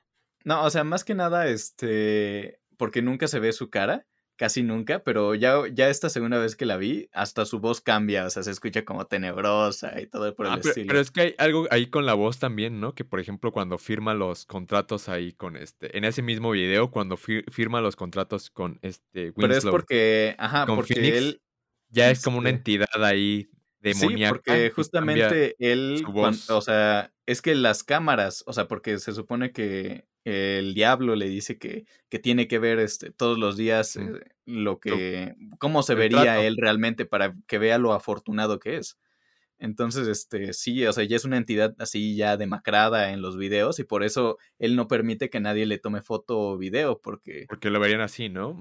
No, 0.45 0.63
o 0.65 0.71
sea, 0.71 0.85
más 0.85 1.03
que 1.05 1.15
nada, 1.15 1.49
este, 1.49 2.61
porque 2.77 3.03
nunca 3.03 3.27
se 3.29 3.41
ve 3.41 3.53
su 3.53 3.71
cara, 3.71 4.07
casi 4.39 4.63
nunca, 4.63 5.01
pero 5.05 5.35
ya, 5.35 5.57
ya 5.71 5.91
esta 5.91 6.09
segunda 6.09 6.39
vez 6.39 6.57
que 6.57 6.65
la 6.65 6.79
vi, 6.79 7.11
hasta 7.13 7.45
su 7.45 7.59
voz 7.61 7.83
cambia, 7.83 8.25
o 8.25 8.31
sea, 8.31 8.43
se 8.43 8.51
escucha 8.53 8.85
como 8.87 9.07
tenebrosa 9.07 10.01
y 10.01 10.07
todo 10.07 10.35
por 10.35 10.47
el 10.47 10.53
Ah, 10.53 10.57
pero, 10.63 10.69
estilo. 10.71 10.87
pero 10.87 11.01
es 11.01 11.11
que 11.11 11.21
hay 11.21 11.35
algo 11.39 11.67
ahí 11.71 11.89
con 11.89 12.07
la 12.07 12.15
voz 12.15 12.39
también, 12.39 12.81
¿no? 12.81 12.95
Que 12.95 13.05
por 13.05 13.21
ejemplo 13.21 13.53
cuando 13.53 13.77
firma 13.77 14.15
los 14.15 14.47
contratos 14.47 15.09
ahí 15.11 15.33
con 15.33 15.57
este, 15.57 15.99
en 15.99 16.05
ese 16.05 16.23
mismo 16.23 16.53
video, 16.53 16.91
cuando 16.91 17.17
fir- 17.17 17.45
firma 17.51 17.81
los 17.83 17.97
contratos 17.97 18.49
con 18.49 18.79
este 18.83 19.33
Pero 19.33 19.49
es 19.49 19.57
Winslow, 19.57 19.73
porque, 19.73 20.35
ajá, 20.39 20.65
porque 20.67 20.95
Phoenix, 20.95 21.17
él, 21.17 21.43
ya 21.91 22.11
es 22.11 22.23
como 22.23 22.39
una 22.39 22.51
este, 22.51 22.59
entidad 22.59 23.05
ahí 23.05 23.51
Sí, 23.95 24.09
porque 24.29 24.71
justamente 24.71 25.57
él, 25.59 26.05
o 26.49 26.61
sea, 26.61 27.13
es 27.27 27.43
que 27.43 27.55
las 27.55 27.85
cámaras, 27.85 28.43
o 28.47 28.53
sea, 28.53 28.69
porque 28.69 28.99
se 28.99 29.13
supone 29.13 29.53
que 29.53 30.07
el 30.25 30.75
diablo 30.75 31.17
le 31.17 31.29
dice 31.29 31.59
que, 31.59 31.87
que 32.09 32.19
tiene 32.19 32.49
que 32.49 32.59
ver 32.59 32.79
este, 32.79 33.11
todos 33.11 33.39
los 33.39 33.57
días 33.57 33.97
eh, 33.97 34.11
lo 34.45 34.79
que, 34.79 35.35
cómo 35.59 35.83
se 35.83 35.95
El 35.95 35.99
vería 36.01 36.23
trato. 36.23 36.43
él 36.43 36.57
realmente 36.59 37.07
para 37.07 37.35
que 37.47 37.59
vea 37.59 37.79
lo 37.79 37.93
afortunado 37.93 38.59
que 38.59 38.77
es. 38.77 38.99
Entonces, 39.61 40.07
este, 40.07 40.53
sí, 40.53 40.87
o 40.87 40.93
sea, 40.93 41.03
ya 41.05 41.17
es 41.17 41.25
una 41.25 41.37
entidad 41.37 41.75
así 41.79 42.15
ya 42.15 42.37
demacrada 42.37 43.11
en 43.13 43.23
los 43.23 43.37
videos 43.37 43.81
y 43.81 43.85
por 43.85 44.05
eso 44.05 44.39
él 44.59 44.77
no 44.77 44.87
permite 44.87 45.31
que 45.31 45.41
nadie 45.41 45.67
le 45.67 45.79
tome 45.79 46.01
foto 46.01 46.39
o 46.39 46.59
video, 46.59 47.01
porque, 47.01 47.47
Porque 47.49 47.71
lo 47.71 47.81
verían 47.81 48.01
así, 48.01 48.29
¿no? 48.29 48.57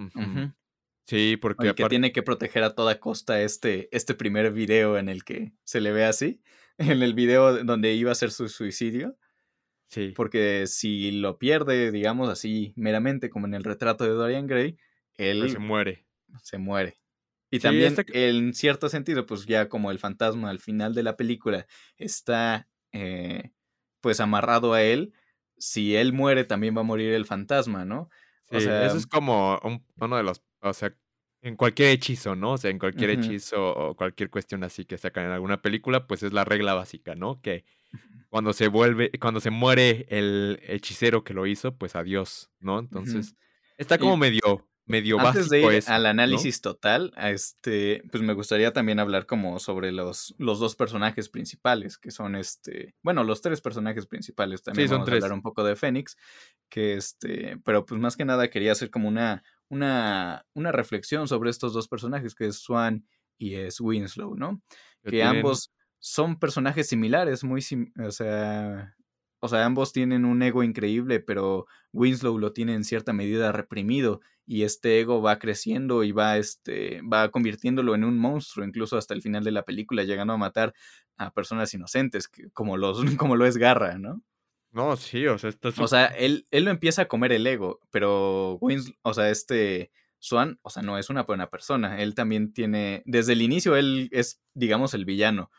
Sí, 1.07 1.37
porque 1.37 1.73
que 1.73 1.85
tiene 1.87 2.11
que 2.11 2.21
proteger 2.21 2.63
a 2.63 2.75
toda 2.75 2.99
costa 2.99 3.41
este, 3.41 3.87
este 3.95 4.13
primer 4.13 4.51
video 4.51 4.97
en 4.97 5.07
el 5.07 5.23
que 5.23 5.53
se 5.63 5.79
le 5.79 5.91
ve 5.93 6.03
así, 6.05 6.41
en 6.77 7.01
el 7.01 7.13
video 7.13 7.63
donde 7.63 7.93
iba 7.93 8.11
a 8.11 8.15
ser 8.15 8.29
su 8.31 8.49
suicidio, 8.49 9.17
sí. 9.87 10.11
porque 10.15 10.67
si 10.67 11.11
lo 11.11 11.39
pierde, 11.39 11.91
digamos 11.91 12.29
así, 12.29 12.73
meramente 12.75 13.29
como 13.29 13.47
en 13.47 13.53
el 13.53 13.63
retrato 13.63 14.03
de 14.03 14.11
Dorian 14.11 14.47
Gray, 14.47 14.77
Pero 15.15 15.31
él 15.45 15.49
se 15.49 15.59
muere. 15.59 16.05
se 16.43 16.57
muere. 16.57 16.99
Y 17.49 17.57
Sí, 17.57 17.63
también, 17.63 17.93
esta- 17.97 18.03
en 18.13 18.53
cierto 18.53 18.89
sentido, 18.89 19.25
pues 19.25 19.45
ya 19.45 19.69
como 19.69 19.91
el 19.91 19.99
fantasma 19.99 20.49
al 20.49 20.59
final 20.59 20.93
de 20.93 21.03
la 21.03 21.15
película 21.15 21.65
está 21.95 22.67
eh, 22.91 23.51
pues 24.01 24.19
amarrado 24.19 24.73
a 24.73 24.81
él, 24.83 25.13
si 25.57 25.95
él 25.95 26.11
muere 26.13 26.43
también 26.43 26.75
va 26.75 26.81
a 26.81 26.83
morir 26.83 27.13
el 27.13 27.25
fantasma, 27.25 27.85
¿no? 27.85 28.09
Sí, 28.49 28.55
O 28.57 28.59
sea, 28.59 28.85
eso 28.85 28.97
es 28.97 29.07
como 29.07 29.57
un- 29.63 29.85
uno 29.99 30.17
de 30.17 30.23
los, 30.23 30.41
o 30.61 30.73
sea, 30.73 30.95
en 31.41 31.55
cualquier 31.55 31.89
hechizo, 31.89 32.35
¿no? 32.35 32.53
O 32.53 32.57
sea, 32.57 32.71
en 32.71 32.79
cualquier 32.79 33.11
hechizo 33.11 33.73
o 33.75 33.95
cualquier 33.95 34.29
cuestión 34.29 34.63
así 34.63 34.85
que 34.85 34.97
sacan 34.97 35.25
en 35.25 35.31
alguna 35.31 35.61
película, 35.61 36.07
pues 36.07 36.23
es 36.23 36.33
la 36.33 36.43
regla 36.43 36.73
básica, 36.73 37.15
¿no? 37.15 37.41
Que 37.41 37.63
cuando 38.29 38.53
se 38.53 38.67
vuelve, 38.67 39.11
cuando 39.19 39.39
se 39.39 39.49
muere 39.51 40.05
el 40.09 40.59
hechicero 40.63 41.23
que 41.23 41.33
lo 41.33 41.45
hizo, 41.45 41.75
pues 41.75 41.95
adiós, 41.95 42.49
¿no? 42.59 42.79
Entonces, 42.79 43.35
está 43.77 43.95
Y 43.95 43.99
como 43.99 44.17
medio, 44.17 44.67
medio 44.85 45.19
Antes 45.19 45.49
de 45.49 45.57
básico 45.59 45.71
ir 45.71 45.77
eso, 45.77 45.93
al 45.93 46.03
¿no? 46.03 46.09
análisis 46.09 46.61
total, 46.61 47.13
a 47.15 47.29
este, 47.29 48.03
pues 48.11 48.23
me 48.23 48.33
gustaría 48.33 48.73
también 48.73 48.99
hablar 48.99 49.25
como 49.25 49.59
sobre 49.59 49.91
los, 49.91 50.33
los 50.39 50.59
dos 50.59 50.75
personajes 50.75 51.29
principales, 51.29 51.97
que 51.97 52.11
son 52.11 52.35
este, 52.35 52.95
bueno, 53.03 53.23
los 53.23 53.41
tres 53.41 53.61
personajes 53.61 54.07
principales. 54.07 54.61
Sí, 54.61 54.65
También 54.65 54.89
son 54.89 54.99
vamos 54.99 55.09
a 55.09 55.11
hablar 55.13 55.29
tres. 55.29 55.35
un 55.35 55.41
poco 55.43 55.63
de 55.63 55.75
Fénix, 55.75 56.17
que 56.67 56.95
este, 56.95 57.57
pero 57.63 57.85
pues 57.85 58.01
más 58.01 58.17
que 58.17 58.25
nada 58.25 58.49
quería 58.49 58.71
hacer 58.71 58.89
como 58.89 59.07
una, 59.07 59.43
una, 59.69 60.45
una 60.53 60.71
reflexión 60.71 61.27
sobre 61.27 61.49
estos 61.49 61.73
dos 61.73 61.87
personajes, 61.87 62.35
que 62.35 62.47
es 62.47 62.57
Swan 62.57 63.05
y 63.37 63.55
es 63.55 63.79
Winslow, 63.81 64.35
¿no? 64.35 64.61
Que 65.05 65.23
ambos 65.23 65.71
son 65.99 66.39
personajes 66.39 66.87
similares, 66.89 67.43
muy, 67.43 67.61
sim- 67.61 67.91
o 67.99 68.11
sea, 68.11 68.95
o 69.39 69.47
sea, 69.47 69.65
ambos 69.65 69.93
tienen 69.93 70.25
un 70.25 70.41
ego 70.41 70.63
increíble, 70.63 71.19
pero 71.19 71.65
Winslow 71.93 72.37
lo 72.39 72.53
tiene 72.53 72.73
en 72.73 72.83
cierta 72.83 73.13
medida 73.13 73.51
reprimido 73.51 74.21
y 74.45 74.63
este 74.63 74.99
ego 74.99 75.21
va 75.21 75.37
creciendo 75.39 76.03
y 76.03 76.11
va, 76.11 76.37
este, 76.37 77.01
va 77.01 77.29
convirtiéndolo 77.29 77.93
en 77.95 78.03
un 78.03 78.17
monstruo, 78.17 78.65
incluso 78.65 78.97
hasta 78.97 79.13
el 79.13 79.21
final 79.21 79.43
de 79.43 79.51
la 79.51 79.63
película, 79.63 80.03
llegando 80.03 80.33
a 80.33 80.37
matar 80.37 80.73
a 81.17 81.31
personas 81.33 81.73
inocentes, 81.73 82.29
como, 82.53 82.77
los, 82.77 82.99
como 83.17 83.35
lo 83.35 83.45
es 83.45 83.57
Garra, 83.57 83.97
¿no? 83.99 84.21
No, 84.77 84.95
sí, 84.95 85.25
o 85.27 85.37
sea, 85.37 85.49
está 85.49 85.69
O 85.69 85.71
súper, 85.71 85.87
sea, 85.87 86.05
él, 86.05 86.47
él 86.51 86.65
lo 86.65 86.71
empieza 86.71 87.03
a 87.03 87.07
comer 87.07 87.31
el 87.31 87.47
ego, 87.47 87.79
pero 87.89 88.57
Winslow, 88.61 88.95
o 89.01 89.13
sea, 89.13 89.29
este 89.29 89.91
Swan, 90.19 90.59
o 90.61 90.69
sea, 90.69 90.83
no 90.83 90.97
es 90.97 91.09
una 91.09 91.23
buena 91.23 91.49
persona. 91.49 91.99
Él 92.01 92.15
también 92.15 92.53
tiene, 92.53 93.01
desde 93.05 93.33
el 93.33 93.41
inicio, 93.41 93.75
él 93.75 94.09
es, 94.11 94.41
digamos, 94.53 94.93
el 94.93 95.05
villano, 95.05 95.49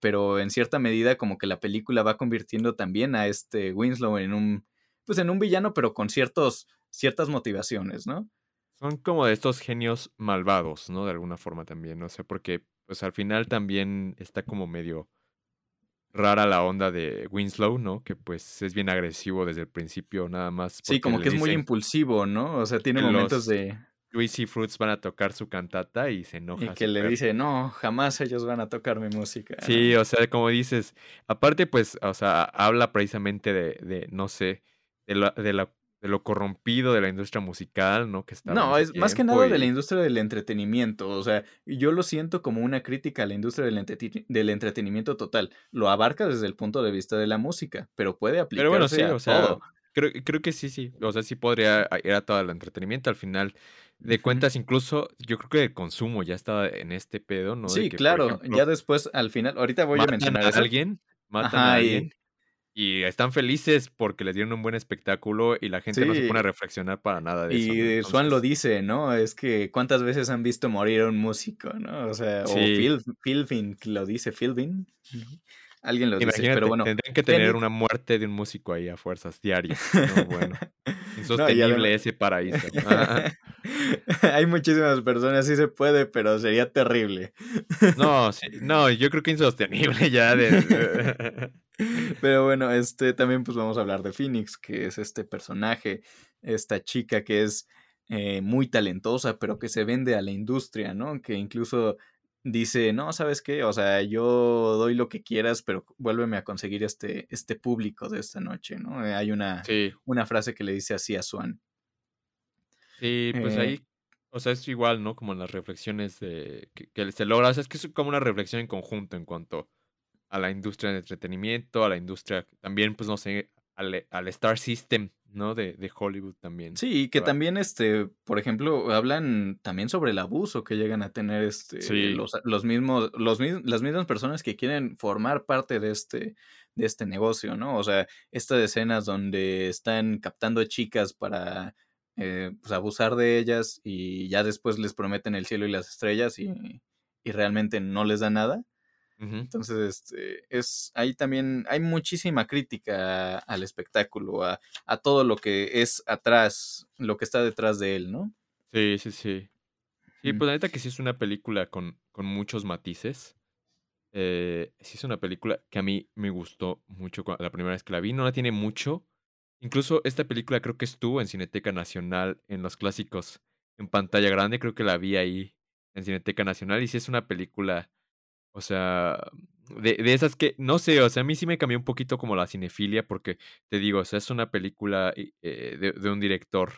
pero 0.00 0.38
en 0.38 0.50
cierta 0.50 0.78
medida 0.78 1.16
como 1.16 1.38
que 1.38 1.46
la 1.48 1.60
película 1.60 2.02
va 2.02 2.16
convirtiendo 2.16 2.76
también 2.76 3.14
a 3.14 3.26
este 3.26 3.72
Winslow 3.72 4.18
en 4.18 4.32
un, 4.32 4.66
pues 5.04 5.18
en 5.18 5.30
un 5.30 5.38
villano, 5.38 5.74
pero 5.74 5.94
con 5.94 6.08
ciertos, 6.08 6.68
ciertas 6.90 7.28
motivaciones, 7.28 8.06
¿no? 8.06 8.28
son 8.78 8.96
como 8.98 9.26
de 9.26 9.32
estos 9.32 9.58
genios 9.60 10.12
malvados, 10.16 10.88
¿no? 10.88 11.04
De 11.04 11.10
alguna 11.10 11.36
forma 11.36 11.64
también, 11.64 12.02
o 12.02 12.08
sea, 12.08 12.24
porque 12.24 12.64
pues 12.86 13.02
al 13.02 13.12
final 13.12 13.48
también 13.48 14.14
está 14.18 14.44
como 14.44 14.66
medio 14.66 15.08
rara 16.12 16.46
la 16.46 16.62
onda 16.62 16.90
de 16.90 17.26
Winslow, 17.30 17.78
¿no? 17.78 18.02
Que 18.02 18.16
pues 18.16 18.62
es 18.62 18.74
bien 18.74 18.88
agresivo 18.88 19.44
desde 19.44 19.62
el 19.62 19.68
principio, 19.68 20.28
nada 20.28 20.50
más 20.50 20.80
Sí, 20.82 21.00
como 21.00 21.20
que 21.20 21.28
es 21.28 21.34
muy 21.34 21.50
impulsivo, 21.50 22.26
¿no? 22.26 22.58
O 22.58 22.66
sea, 22.66 22.80
tiene 22.80 23.02
momentos 23.02 23.46
de... 23.46 23.78
Juicy 24.10 24.46
Fruits 24.46 24.78
van 24.78 24.88
a 24.88 25.00
tocar 25.02 25.34
su 25.34 25.50
cantata 25.50 26.08
y 26.10 26.24
se 26.24 26.38
Y 26.38 26.40
enoja 26.40 26.74
que 26.74 26.88
le 26.88 27.06
dice, 27.06 27.34
no, 27.34 27.68
jamás 27.68 28.20
ellos 28.22 28.46
van 28.46 28.58
a 28.60 28.68
tocar 28.70 29.00
mi 29.00 29.14
música, 29.14 29.56
Sí, 29.60 29.94
o 29.94 30.04
sea, 30.04 30.28
como 30.30 30.48
dices, 30.48 30.94
aparte 31.26 31.66
pues, 31.66 31.98
o 32.00 32.14
sea, 32.14 32.44
habla 32.44 32.90
precisamente 32.90 33.52
de, 33.52 33.78
de 33.82 34.08
no 34.10 34.28
sé, 34.28 34.62
de, 35.06 35.14
la- 35.14 35.34
de, 35.36 35.52
la, 35.52 35.70
de 36.00 36.08
lo 36.08 36.22
corrompido 36.22 36.92
de 36.92 37.00
la 37.00 37.08
industria 37.08 37.40
musical, 37.40 38.10
¿no? 38.10 38.24
Que 38.24 38.34
en 38.34 38.54
No, 38.54 38.76
es 38.78 38.94
más 38.94 39.14
que 39.14 39.24
nada 39.24 39.48
de 39.48 39.58
la 39.58 39.64
industria 39.66 40.00
del 40.00 40.16
entretenimiento. 40.18 41.08
O 41.08 41.22
sea, 41.22 41.44
yo 41.66 41.92
lo 41.92 42.02
siento 42.02 42.40
como 42.42 42.60
una 42.60 42.82
crítica 42.82 43.24
a 43.24 43.26
la 43.26 43.34
industria 43.34 43.66
del, 43.66 44.48
entretenimiento 44.50 45.16
total. 45.16 45.50
Lo 45.72 45.88
abarca 45.90 46.28
desde 46.28 46.46
el 46.46 46.54
punto 46.54 46.82
de 46.82 46.90
vista 46.92 47.16
de 47.16 47.26
la 47.26 47.38
música, 47.38 47.88
pero 47.94 48.16
puede 48.18 48.40
Pero 48.54 48.70
bueno, 48.70 48.86
aplicarse 48.86 48.96
sí, 48.96 49.02
a 49.02 49.14
o 49.14 49.18
sea, 49.18 49.56
todo. 49.56 49.60
creo, 49.92 50.10
creo 50.24 50.40
que 50.42 50.52
sí, 50.52 50.68
sí. 50.70 50.92
O 51.00 51.12
sea, 51.12 51.22
sí 51.22 51.34
podría 51.36 51.88
ir 52.04 52.12
a 52.12 52.22
todo 52.24 52.40
el 52.40 52.50
entretenimiento. 52.50 53.10
Al 53.10 53.16
final 53.16 53.54
de 53.98 54.20
cuentas, 54.20 54.56
incluso 54.56 55.08
yo 55.18 55.38
creo 55.38 55.50
que 55.50 55.64
el 55.64 55.74
consumo 55.74 56.22
ya 56.22 56.34
estaba 56.34 56.68
en 56.68 56.92
este 56.92 57.20
pedo, 57.20 57.56
¿no? 57.56 57.74
De 57.74 57.80
Sí, 57.82 57.88
que, 57.88 57.96
claro. 57.96 58.26
ejemplo, 58.26 58.56
Ya 58.56 58.66
después, 58.66 59.10
al 59.12 59.30
final, 59.30 59.58
ahorita 59.58 59.84
voy 59.84 60.00
a 60.00 60.06
mencionar 60.06 60.44
a 60.44 60.58
alguien, 60.58 61.00
matan 61.28 61.66
a 61.66 61.68
Ajá, 61.68 61.74
alguien 61.74 62.04
y 62.04 62.10
están 62.78 63.32
felices 63.32 63.90
porque 63.90 64.24
les 64.24 64.34
dieron 64.34 64.52
un 64.52 64.62
buen 64.62 64.74
espectáculo 64.74 65.56
y 65.60 65.68
la 65.68 65.80
gente 65.80 66.06
no 66.06 66.14
se 66.14 66.22
pone 66.22 66.38
a 66.38 66.42
reflexionar 66.42 67.00
para 67.00 67.20
nada 67.20 67.48
de 67.48 67.56
eso, 67.56 67.68
¿no? 67.68 67.74
Y 67.74 68.02
Swan 68.04 68.30
lo 68.30 68.40
dice, 68.40 68.82
¿no? 68.82 69.12
Es 69.14 69.34
que 69.34 69.70
cuántas 69.70 70.02
veces 70.02 70.30
han 70.30 70.42
visto 70.42 70.68
morir 70.68 71.00
a 71.00 71.08
un 71.08 71.18
músico, 71.18 71.72
¿no? 71.74 72.06
O 72.06 72.14
sea, 72.14 72.44
o. 72.46 72.54
Phil, 72.54 73.00
Philbin 73.22 73.76
lo 73.84 74.06
dice, 74.06 74.30
Philbin. 74.32 74.86
Alguien 75.82 76.10
lo 76.10 76.18
dice, 76.18 76.42
pero 76.42 76.68
bueno, 76.68 76.84
tendrían 76.84 77.14
que 77.14 77.22
tener 77.22 77.56
una 77.56 77.68
muerte 77.68 78.18
de 78.18 78.26
un 78.26 78.32
músico 78.32 78.72
ahí 78.72 78.88
a 78.88 78.96
fuerzas 78.96 79.40
diarias. 79.40 79.80
No, 79.94 80.24
bueno. 80.24 80.56
No, 81.18 81.24
y 81.24 81.52
Insostenible 81.52 81.94
ese 81.94 82.12
paraíso. 82.12 82.68
Hay 84.22 84.46
muchísimas 84.46 85.00
personas, 85.00 85.46
sí 85.46 85.56
se 85.56 85.66
puede, 85.66 86.06
pero 86.06 86.38
sería 86.38 86.70
terrible. 86.70 87.32
No, 87.96 88.32
sí, 88.32 88.46
no, 88.60 88.88
yo 88.88 89.10
creo 89.10 89.24
que 89.24 89.32
insostenible 89.32 90.10
ya 90.12 90.36
de... 90.36 91.50
Pero 92.20 92.44
bueno, 92.44 92.70
este 92.72 93.12
también 93.12 93.44
pues 93.44 93.56
vamos 93.56 93.78
a 93.78 93.82
hablar 93.82 94.02
de 94.02 94.12
Phoenix, 94.12 94.56
que 94.58 94.86
es 94.86 94.98
este 94.98 95.24
personaje, 95.24 96.02
esta 96.42 96.82
chica 96.82 97.24
que 97.24 97.42
es 97.44 97.68
eh, 98.08 98.40
muy 98.42 98.68
talentosa, 98.68 99.38
pero 99.38 99.58
que 99.58 99.68
se 99.68 99.84
vende 99.84 100.16
a 100.16 100.22
la 100.22 100.30
industria, 100.32 100.94
¿no? 100.94 101.20
Que 101.22 101.34
incluso 101.34 101.96
dice, 102.42 102.92
no, 102.92 103.12
¿sabes 103.12 103.42
qué? 103.42 103.62
O 103.64 103.72
sea, 103.72 104.02
yo 104.02 104.22
doy 104.76 104.94
lo 104.94 105.08
que 105.08 105.22
quieras, 105.22 105.62
pero 105.62 105.84
vuélveme 105.98 106.36
a 106.36 106.44
conseguir 106.44 106.82
este, 106.84 107.26
este 107.30 107.54
público 107.56 108.08
de 108.08 108.20
esta 108.20 108.40
noche, 108.40 108.76
¿no? 108.78 109.06
Eh, 109.06 109.14
Hay 109.14 109.30
una, 109.30 109.68
Sí, 109.68 109.92
una 110.04 110.26
frase 110.26 110.54
que 110.54 110.64
le 110.64 110.72
dice 110.72 110.94
así 110.94 111.14
a 111.16 111.22
Swan. 111.22 111.60
sí, 112.98 113.34
pues 113.40 113.56
Eh, 113.56 113.58
ahí, 113.58 113.86
o 114.30 114.40
sea, 114.40 114.52
es 114.52 114.66
igual, 114.68 115.02
¿no? 115.02 115.16
Como 115.16 115.32
en 115.32 115.38
las 115.40 115.50
reflexiones 115.50 116.20
de, 116.20 116.70
que, 116.74 116.90
que 116.90 117.12
se 117.12 117.24
logra, 117.24 117.48
o 117.50 117.54
sea, 117.54 117.60
es 117.62 117.68
que 117.68 117.76
es 117.78 117.88
como 117.94 118.08
una 118.10 118.20
reflexión 118.20 118.60
en 118.60 118.66
conjunto 118.66 119.16
en 119.16 119.24
cuanto 119.24 119.70
a 120.28 120.38
la 120.38 120.50
industria 120.50 120.90
del 120.90 121.00
entretenimiento, 121.00 121.84
a 121.84 121.88
la 121.88 121.96
industria, 121.96 122.46
también, 122.60 122.94
pues 122.94 123.08
no 123.08 123.16
sé, 123.16 123.50
al, 123.74 124.06
al 124.10 124.28
Star 124.28 124.58
System 124.58 125.10
¿no? 125.32 125.54
De, 125.54 125.74
de 125.74 125.90
Hollywood 125.94 126.34
también. 126.40 126.76
Sí, 126.76 127.02
y 127.02 127.08
que 127.08 127.20
también, 127.20 127.56
este, 127.56 128.06
por 128.24 128.38
ejemplo, 128.38 128.92
hablan 128.92 129.58
también 129.62 129.88
sobre 129.88 130.12
el 130.12 130.18
abuso 130.18 130.64
que 130.64 130.76
llegan 130.76 131.02
a 131.02 131.12
tener 131.12 131.44
este, 131.44 131.78
los, 132.14 132.32
los, 132.44 132.64
mismos, 132.64 133.10
los, 133.14 133.38
las 133.40 133.82
mismas 133.82 134.06
personas 134.06 134.42
que 134.42 134.56
quieren 134.56 134.96
formar 134.96 135.44
parte 135.44 135.80
de 135.80 135.90
este, 135.90 136.34
de 136.74 136.86
este 136.86 137.06
negocio, 137.06 137.56
¿no? 137.56 137.76
O 137.76 137.84
sea, 137.84 138.06
estas 138.30 138.60
escenas 138.60 139.04
donde 139.04 139.68
están 139.68 140.18
captando 140.18 140.64
chicas 140.64 141.12
para 141.12 141.74
eh, 142.16 142.52
pues, 142.60 142.72
abusar 142.72 143.16
de 143.16 143.38
ellas 143.38 143.80
y 143.84 144.28
ya 144.28 144.44
después 144.44 144.78
les 144.78 144.94
prometen 144.94 145.34
el 145.34 145.46
cielo 145.46 145.66
y 145.66 145.70
las 145.70 145.88
estrellas 145.88 146.38
y, 146.38 146.82
y 147.22 147.32
realmente 147.32 147.80
no 147.80 148.04
les 148.04 148.20
da 148.20 148.30
nada. 148.30 148.62
Entonces, 149.20 149.76
este, 149.76 150.44
es, 150.48 150.92
ahí 150.94 151.12
también 151.12 151.66
hay 151.68 151.80
muchísima 151.80 152.46
crítica 152.46 153.38
al 153.38 153.64
espectáculo, 153.64 154.44
a, 154.44 154.60
a, 154.86 154.96
todo 154.98 155.24
lo 155.24 155.34
que 155.34 155.82
es 155.82 156.04
atrás, 156.06 156.86
lo 156.98 157.16
que 157.16 157.24
está 157.24 157.42
detrás 157.42 157.80
de 157.80 157.96
él, 157.96 158.12
¿no? 158.12 158.32
Sí, 158.72 158.96
sí, 158.98 159.10
sí. 159.10 159.48
Sí, 160.22 160.32
pues 160.32 160.46
la 160.46 160.52
neta 160.52 160.68
que 160.68 160.78
sí 160.78 160.88
es 160.88 160.98
una 160.98 161.18
película 161.18 161.66
con, 161.70 161.98
con 162.12 162.26
muchos 162.26 162.64
matices. 162.64 163.36
Eh, 164.12 164.72
sí 164.80 164.96
es 164.96 165.04
una 165.04 165.18
película 165.18 165.60
que 165.70 165.78
a 165.78 165.82
mí 165.82 166.08
me 166.14 166.30
gustó 166.30 166.82
mucho 166.86 167.24
la 167.38 167.50
primera 167.50 167.74
vez 167.74 167.82
que 167.82 167.92
la 167.92 168.00
vi. 168.00 168.12
No 168.12 168.24
la 168.24 168.32
tiene 168.32 168.52
mucho. 168.52 169.06
Incluso 169.60 170.00
esta 170.04 170.24
película 170.24 170.60
creo 170.60 170.76
que 170.76 170.84
estuvo 170.84 171.20
en 171.20 171.28
Cineteca 171.28 171.72
Nacional, 171.72 172.40
en 172.48 172.62
los 172.62 172.76
clásicos, 172.76 173.40
en 173.78 173.88
pantalla 173.88 174.30
grande. 174.30 174.58
Creo 174.58 174.74
que 174.74 174.84
la 174.84 174.98
vi 174.98 175.16
ahí 175.16 175.54
en 175.94 176.04
Cineteca 176.04 176.44
Nacional. 176.44 176.82
Y 176.82 176.88
sí 176.88 176.96
es 176.96 177.08
una 177.08 177.26
película 177.26 177.90
o 178.52 178.60
sea, 178.60 179.30
de, 179.76 179.94
de, 179.94 180.14
esas 180.14 180.36
que, 180.36 180.54
no 180.58 180.78
sé, 180.78 181.00
o 181.02 181.10
sea, 181.10 181.22
a 181.22 181.24
mí 181.24 181.34
sí 181.34 181.46
me 181.46 181.58
cambió 181.58 181.78
un 181.78 181.84
poquito 181.84 182.18
como 182.18 182.36
la 182.36 182.46
cinefilia, 182.46 183.06
porque 183.06 183.38
te 183.68 183.78
digo, 183.78 184.00
o 184.00 184.04
sea, 184.04 184.18
es 184.18 184.30
una 184.30 184.50
película 184.50 185.12
eh, 185.16 185.32
de, 185.78 185.92
de, 185.92 186.10
un 186.10 186.20
director 186.20 186.72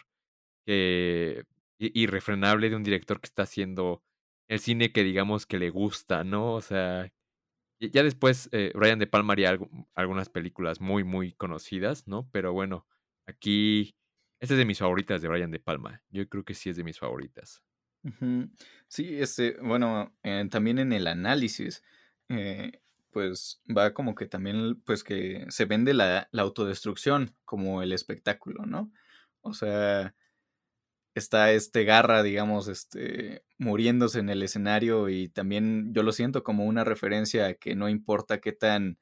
que, 0.66 1.44
irrefrenable, 1.78 2.70
de 2.70 2.76
un 2.76 2.82
director 2.84 3.20
que 3.20 3.26
está 3.26 3.44
haciendo 3.44 4.02
el 4.48 4.60
cine 4.60 4.92
que 4.92 5.04
digamos 5.04 5.46
que 5.46 5.58
le 5.58 5.70
gusta, 5.70 6.24
¿no? 6.24 6.54
O 6.54 6.60
sea, 6.60 7.10
ya 7.80 8.02
después 8.02 8.48
eh, 8.52 8.72
Brian 8.74 8.98
De 8.98 9.06
Palma 9.06 9.32
haría 9.32 9.58
algunas 9.94 10.28
películas 10.28 10.80
muy, 10.80 11.04
muy 11.04 11.32
conocidas, 11.34 12.06
¿no? 12.08 12.28
Pero 12.32 12.52
bueno, 12.52 12.86
aquí, 13.26 13.96
esta 14.40 14.54
es 14.54 14.58
de 14.58 14.64
mis 14.66 14.78
favoritas 14.80 15.22
de 15.22 15.28
Brian 15.28 15.50
De 15.50 15.60
Palma. 15.60 16.02
Yo 16.10 16.28
creo 16.28 16.44
que 16.44 16.54
sí 16.54 16.70
es 16.70 16.76
de 16.76 16.84
mis 16.84 16.98
favoritas. 16.98 17.62
Sí, 18.88 19.20
este, 19.20 19.56
bueno, 19.60 20.14
eh, 20.22 20.46
también 20.50 20.78
en 20.78 20.92
el 20.92 21.06
análisis, 21.06 21.82
eh, 22.28 22.80
pues 23.10 23.60
va 23.76 23.92
como 23.94 24.14
que 24.14 24.26
también, 24.26 24.80
pues 24.84 25.04
que 25.04 25.46
se 25.48 25.64
vende 25.66 25.94
la, 25.94 26.28
la 26.32 26.42
autodestrucción 26.42 27.34
como 27.44 27.82
el 27.82 27.92
espectáculo, 27.92 28.66
¿no? 28.66 28.92
O 29.42 29.52
sea, 29.52 30.14
está 31.14 31.52
este 31.52 31.84
Garra, 31.84 32.22
digamos, 32.22 32.68
este, 32.68 33.44
muriéndose 33.58 34.20
en 34.20 34.30
el 34.30 34.42
escenario 34.42 35.08
y 35.08 35.28
también 35.28 35.92
yo 35.94 36.02
lo 36.02 36.12
siento 36.12 36.42
como 36.44 36.64
una 36.66 36.84
referencia 36.84 37.46
a 37.46 37.54
que 37.54 37.74
no 37.74 37.88
importa 37.88 38.40
qué 38.40 38.52
tan, 38.52 38.98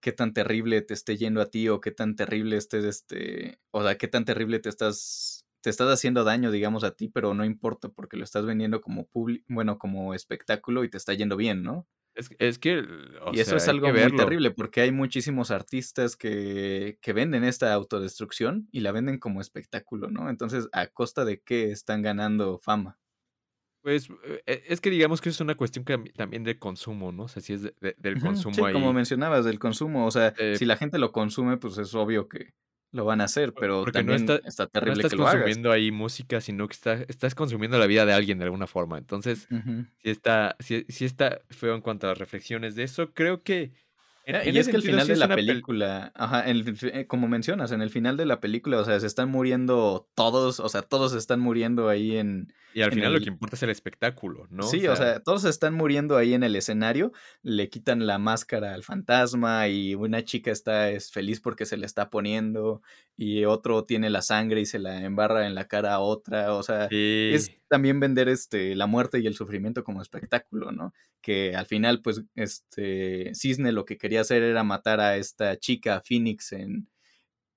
qué 0.00 0.12
tan 0.12 0.32
terrible 0.34 0.82
te 0.82 0.94
esté 0.94 1.16
yendo 1.16 1.40
a 1.42 1.50
ti 1.50 1.68
o 1.68 1.80
qué 1.80 1.90
tan 1.92 2.16
terrible 2.16 2.56
estés, 2.56 2.84
este, 2.84 3.60
o 3.70 3.82
sea, 3.82 3.96
qué 3.98 4.08
tan 4.08 4.24
terrible 4.24 4.60
te 4.60 4.68
estás 4.68 5.35
te 5.66 5.70
estás 5.70 5.92
haciendo 5.92 6.22
daño, 6.22 6.52
digamos, 6.52 6.84
a 6.84 6.92
ti, 6.92 7.08
pero 7.08 7.34
no 7.34 7.44
importa 7.44 7.88
porque 7.88 8.16
lo 8.16 8.22
estás 8.22 8.46
vendiendo 8.46 8.80
como 8.80 9.08
bueno, 9.48 9.78
como 9.78 10.14
espectáculo 10.14 10.84
y 10.84 10.88
te 10.88 10.96
está 10.96 11.12
yendo 11.12 11.36
bien, 11.36 11.64
¿no? 11.64 11.88
Es, 12.14 12.30
es 12.38 12.60
que. 12.60 12.86
y 13.32 13.40
eso 13.40 13.56
es 13.56 13.66
algo 13.66 13.88
muy 13.88 14.14
terrible 14.14 14.52
porque 14.52 14.82
hay 14.82 14.92
muchísimos 14.92 15.50
artistas 15.50 16.14
que, 16.14 17.00
que 17.02 17.12
venden 17.12 17.42
esta 17.42 17.72
autodestrucción 17.72 18.68
y 18.70 18.78
la 18.78 18.92
venden 18.92 19.18
como 19.18 19.40
espectáculo, 19.40 20.08
¿no? 20.08 20.30
Entonces, 20.30 20.68
¿a 20.70 20.86
costa 20.86 21.24
de 21.24 21.40
qué 21.40 21.72
están 21.72 22.00
ganando 22.00 22.60
fama? 22.60 23.00
Pues 23.82 24.08
eh, 24.46 24.62
es 24.68 24.80
que 24.80 24.90
digamos 24.90 25.20
que 25.20 25.30
es 25.30 25.40
una 25.40 25.56
cuestión 25.56 25.84
que, 25.84 25.98
también 26.16 26.44
de 26.44 26.60
consumo, 26.60 27.10
¿no? 27.10 27.24
O 27.24 27.28
sea, 27.28 27.42
si 27.42 27.54
es 27.54 27.62
del 27.62 28.20
consumo 28.20 28.54
sí, 28.54 28.72
Como 28.72 28.92
mencionabas, 28.92 29.44
del 29.44 29.58
consumo. 29.58 30.06
O 30.06 30.12
sea, 30.12 30.32
eh 30.38 30.54
si 30.56 30.64
la 30.64 30.76
gente 30.76 30.98
lo 30.98 31.10
consume, 31.10 31.56
pues 31.56 31.76
es 31.78 31.92
obvio 31.92 32.28
que, 32.28 32.54
lo 32.92 33.04
van 33.04 33.20
a 33.20 33.24
hacer, 33.24 33.52
pero 33.52 33.84
también 33.84 34.24
no 34.24 34.34
está, 34.34 34.66
terrible 34.66 34.94
no 34.94 35.00
estás 35.00 35.10
que 35.12 35.16
lo 35.16 35.24
consumiendo 35.24 35.72
ahí 35.72 35.90
música, 35.90 36.40
sino 36.40 36.66
que 36.66 36.74
está, 36.74 36.94
estás 37.08 37.34
consumiendo 37.34 37.78
la 37.78 37.86
vida 37.86 38.06
de 38.06 38.12
alguien 38.12 38.38
de 38.38 38.44
alguna 38.44 38.66
forma. 38.66 38.98
Entonces, 38.98 39.48
si 39.48 40.10
está, 40.10 40.56
si, 40.60 40.84
si 40.88 41.04
está 41.04 41.40
feo 41.50 41.74
en 41.74 41.80
cuanto 41.80 42.06
a 42.06 42.10
las 42.10 42.18
reflexiones 42.18 42.74
de 42.74 42.84
eso, 42.84 43.12
creo 43.12 43.42
que 43.42 43.72
y 44.26 44.58
es 44.58 44.68
que 44.68 44.76
al 44.76 44.82
final 44.82 45.06
de 45.06 45.16
la 45.16 45.28
película, 45.28 46.12
ajá, 46.16 46.44
como 47.06 47.28
mencionas, 47.28 47.70
en 47.70 47.80
el 47.80 47.90
final 47.90 48.16
de 48.16 48.26
la 48.26 48.40
película, 48.40 48.80
o 48.80 48.84
sea, 48.84 48.98
se 48.98 49.06
están 49.06 49.30
muriendo 49.30 50.08
todos, 50.16 50.58
o 50.58 50.68
sea, 50.68 50.82
todos 50.82 51.14
están 51.14 51.38
muriendo 51.38 51.88
ahí 51.88 52.16
en... 52.16 52.52
Y 52.74 52.82
al 52.82 52.92
final 52.92 53.14
lo 53.14 53.20
que 53.20 53.28
importa 53.28 53.56
es 53.56 53.62
el 53.62 53.70
espectáculo, 53.70 54.48
¿no? 54.50 54.64
Sí, 54.64 54.86
o 54.86 54.96
sea, 54.96 55.20
todos 55.20 55.44
están 55.44 55.72
muriendo 55.72 56.18
ahí 56.18 56.34
en 56.34 56.42
el 56.42 56.56
escenario, 56.56 57.12
le 57.42 57.70
quitan 57.70 58.06
la 58.06 58.18
máscara 58.18 58.74
al 58.74 58.82
fantasma 58.82 59.68
y 59.68 59.94
una 59.94 60.24
chica 60.24 60.50
está 60.50 60.90
es 60.90 61.10
feliz 61.10 61.40
porque 61.40 61.64
se 61.64 61.78
le 61.78 61.86
está 61.86 62.10
poniendo 62.10 62.82
y 63.16 63.44
otro 63.46 63.84
tiene 63.84 64.10
la 64.10 64.20
sangre 64.20 64.60
y 64.60 64.66
se 64.66 64.78
la 64.78 65.04
embarra 65.04 65.46
en 65.46 65.54
la 65.54 65.68
cara 65.68 65.94
a 65.94 66.00
otra, 66.00 66.52
o 66.52 66.62
sea, 66.62 66.88
es 66.90 67.50
también 67.68 68.00
vender 68.00 68.28
este 68.28 68.74
la 68.74 68.86
muerte 68.86 69.18
y 69.18 69.26
el 69.26 69.34
sufrimiento 69.34 69.84
como 69.84 70.02
espectáculo, 70.02 70.72
¿no? 70.72 70.92
Que 71.20 71.54
al 71.54 71.66
final 71.66 72.02
pues 72.02 72.22
este 72.34 73.32
Cisne 73.34 73.72
lo 73.72 73.84
que 73.84 73.98
quería 73.98 74.20
hacer 74.20 74.42
era 74.42 74.64
matar 74.64 75.00
a 75.00 75.16
esta 75.16 75.56
chica 75.58 76.02
Phoenix 76.04 76.52
en 76.52 76.88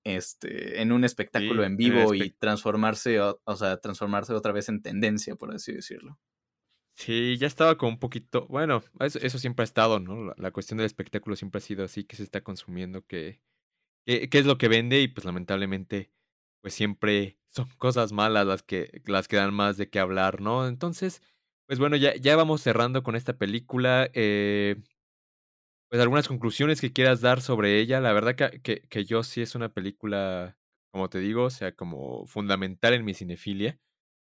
este 0.04 0.80
en 0.80 0.92
un 0.92 1.04
espectáculo 1.04 1.64
en 1.64 1.76
vivo 1.76 2.14
y 2.14 2.30
transformarse 2.30 3.20
o, 3.20 3.56
sea, 3.56 3.78
transformarse 3.78 4.32
otra 4.32 4.52
vez 4.52 4.68
en 4.68 4.82
tendencia, 4.82 5.36
por 5.36 5.54
así 5.54 5.72
decirlo. 5.72 6.18
Sí, 6.94 7.36
ya 7.38 7.46
estaba 7.46 7.78
como 7.78 7.92
un 7.92 7.98
poquito, 7.98 8.46
bueno, 8.48 8.82
eso, 8.98 9.38
siempre 9.38 9.62
ha 9.62 9.64
estado, 9.64 10.00
¿no? 10.00 10.34
La, 10.36 10.50
cuestión 10.50 10.76
del 10.76 10.86
espectáculo 10.86 11.34
siempre 11.34 11.58
ha 11.58 11.62
sido 11.62 11.82
así, 11.82 12.04
que 12.04 12.16
se 12.16 12.22
está 12.24 12.42
consumiendo, 12.42 13.06
que, 13.06 13.40
que, 14.04 14.28
que 14.28 14.38
es 14.38 14.44
lo 14.44 14.58
que 14.58 14.68
vende 14.68 15.00
y 15.00 15.08
pues 15.08 15.24
lamentablemente 15.24 16.10
pues 16.60 16.74
siempre 16.74 17.39
son 17.50 17.68
cosas 17.78 18.12
malas 18.12 18.46
las 18.46 18.62
que, 18.62 19.02
las 19.06 19.28
que 19.28 19.36
dan 19.36 19.54
más 19.54 19.76
de 19.76 19.90
qué 19.90 19.98
hablar, 20.00 20.40
¿no? 20.40 20.66
Entonces, 20.68 21.22
pues 21.66 21.78
bueno, 21.78 21.96
ya, 21.96 22.14
ya 22.16 22.36
vamos 22.36 22.62
cerrando 22.62 23.02
con 23.02 23.16
esta 23.16 23.36
película. 23.38 24.10
Eh, 24.14 24.76
pues 25.90 26.00
algunas 26.00 26.28
conclusiones 26.28 26.80
que 26.80 26.92
quieras 26.92 27.20
dar 27.20 27.40
sobre 27.40 27.80
ella. 27.80 28.00
La 28.00 28.12
verdad 28.12 28.36
que, 28.36 28.60
que, 28.88 29.04
yo 29.04 29.22
sí 29.24 29.42
es 29.42 29.54
una 29.56 29.70
película, 29.70 30.56
como 30.92 31.10
te 31.10 31.18
digo, 31.18 31.44
o 31.44 31.50
sea, 31.50 31.72
como 31.74 32.26
fundamental 32.26 32.94
en 32.94 33.04
mi 33.04 33.14
cinefilia, 33.14 33.78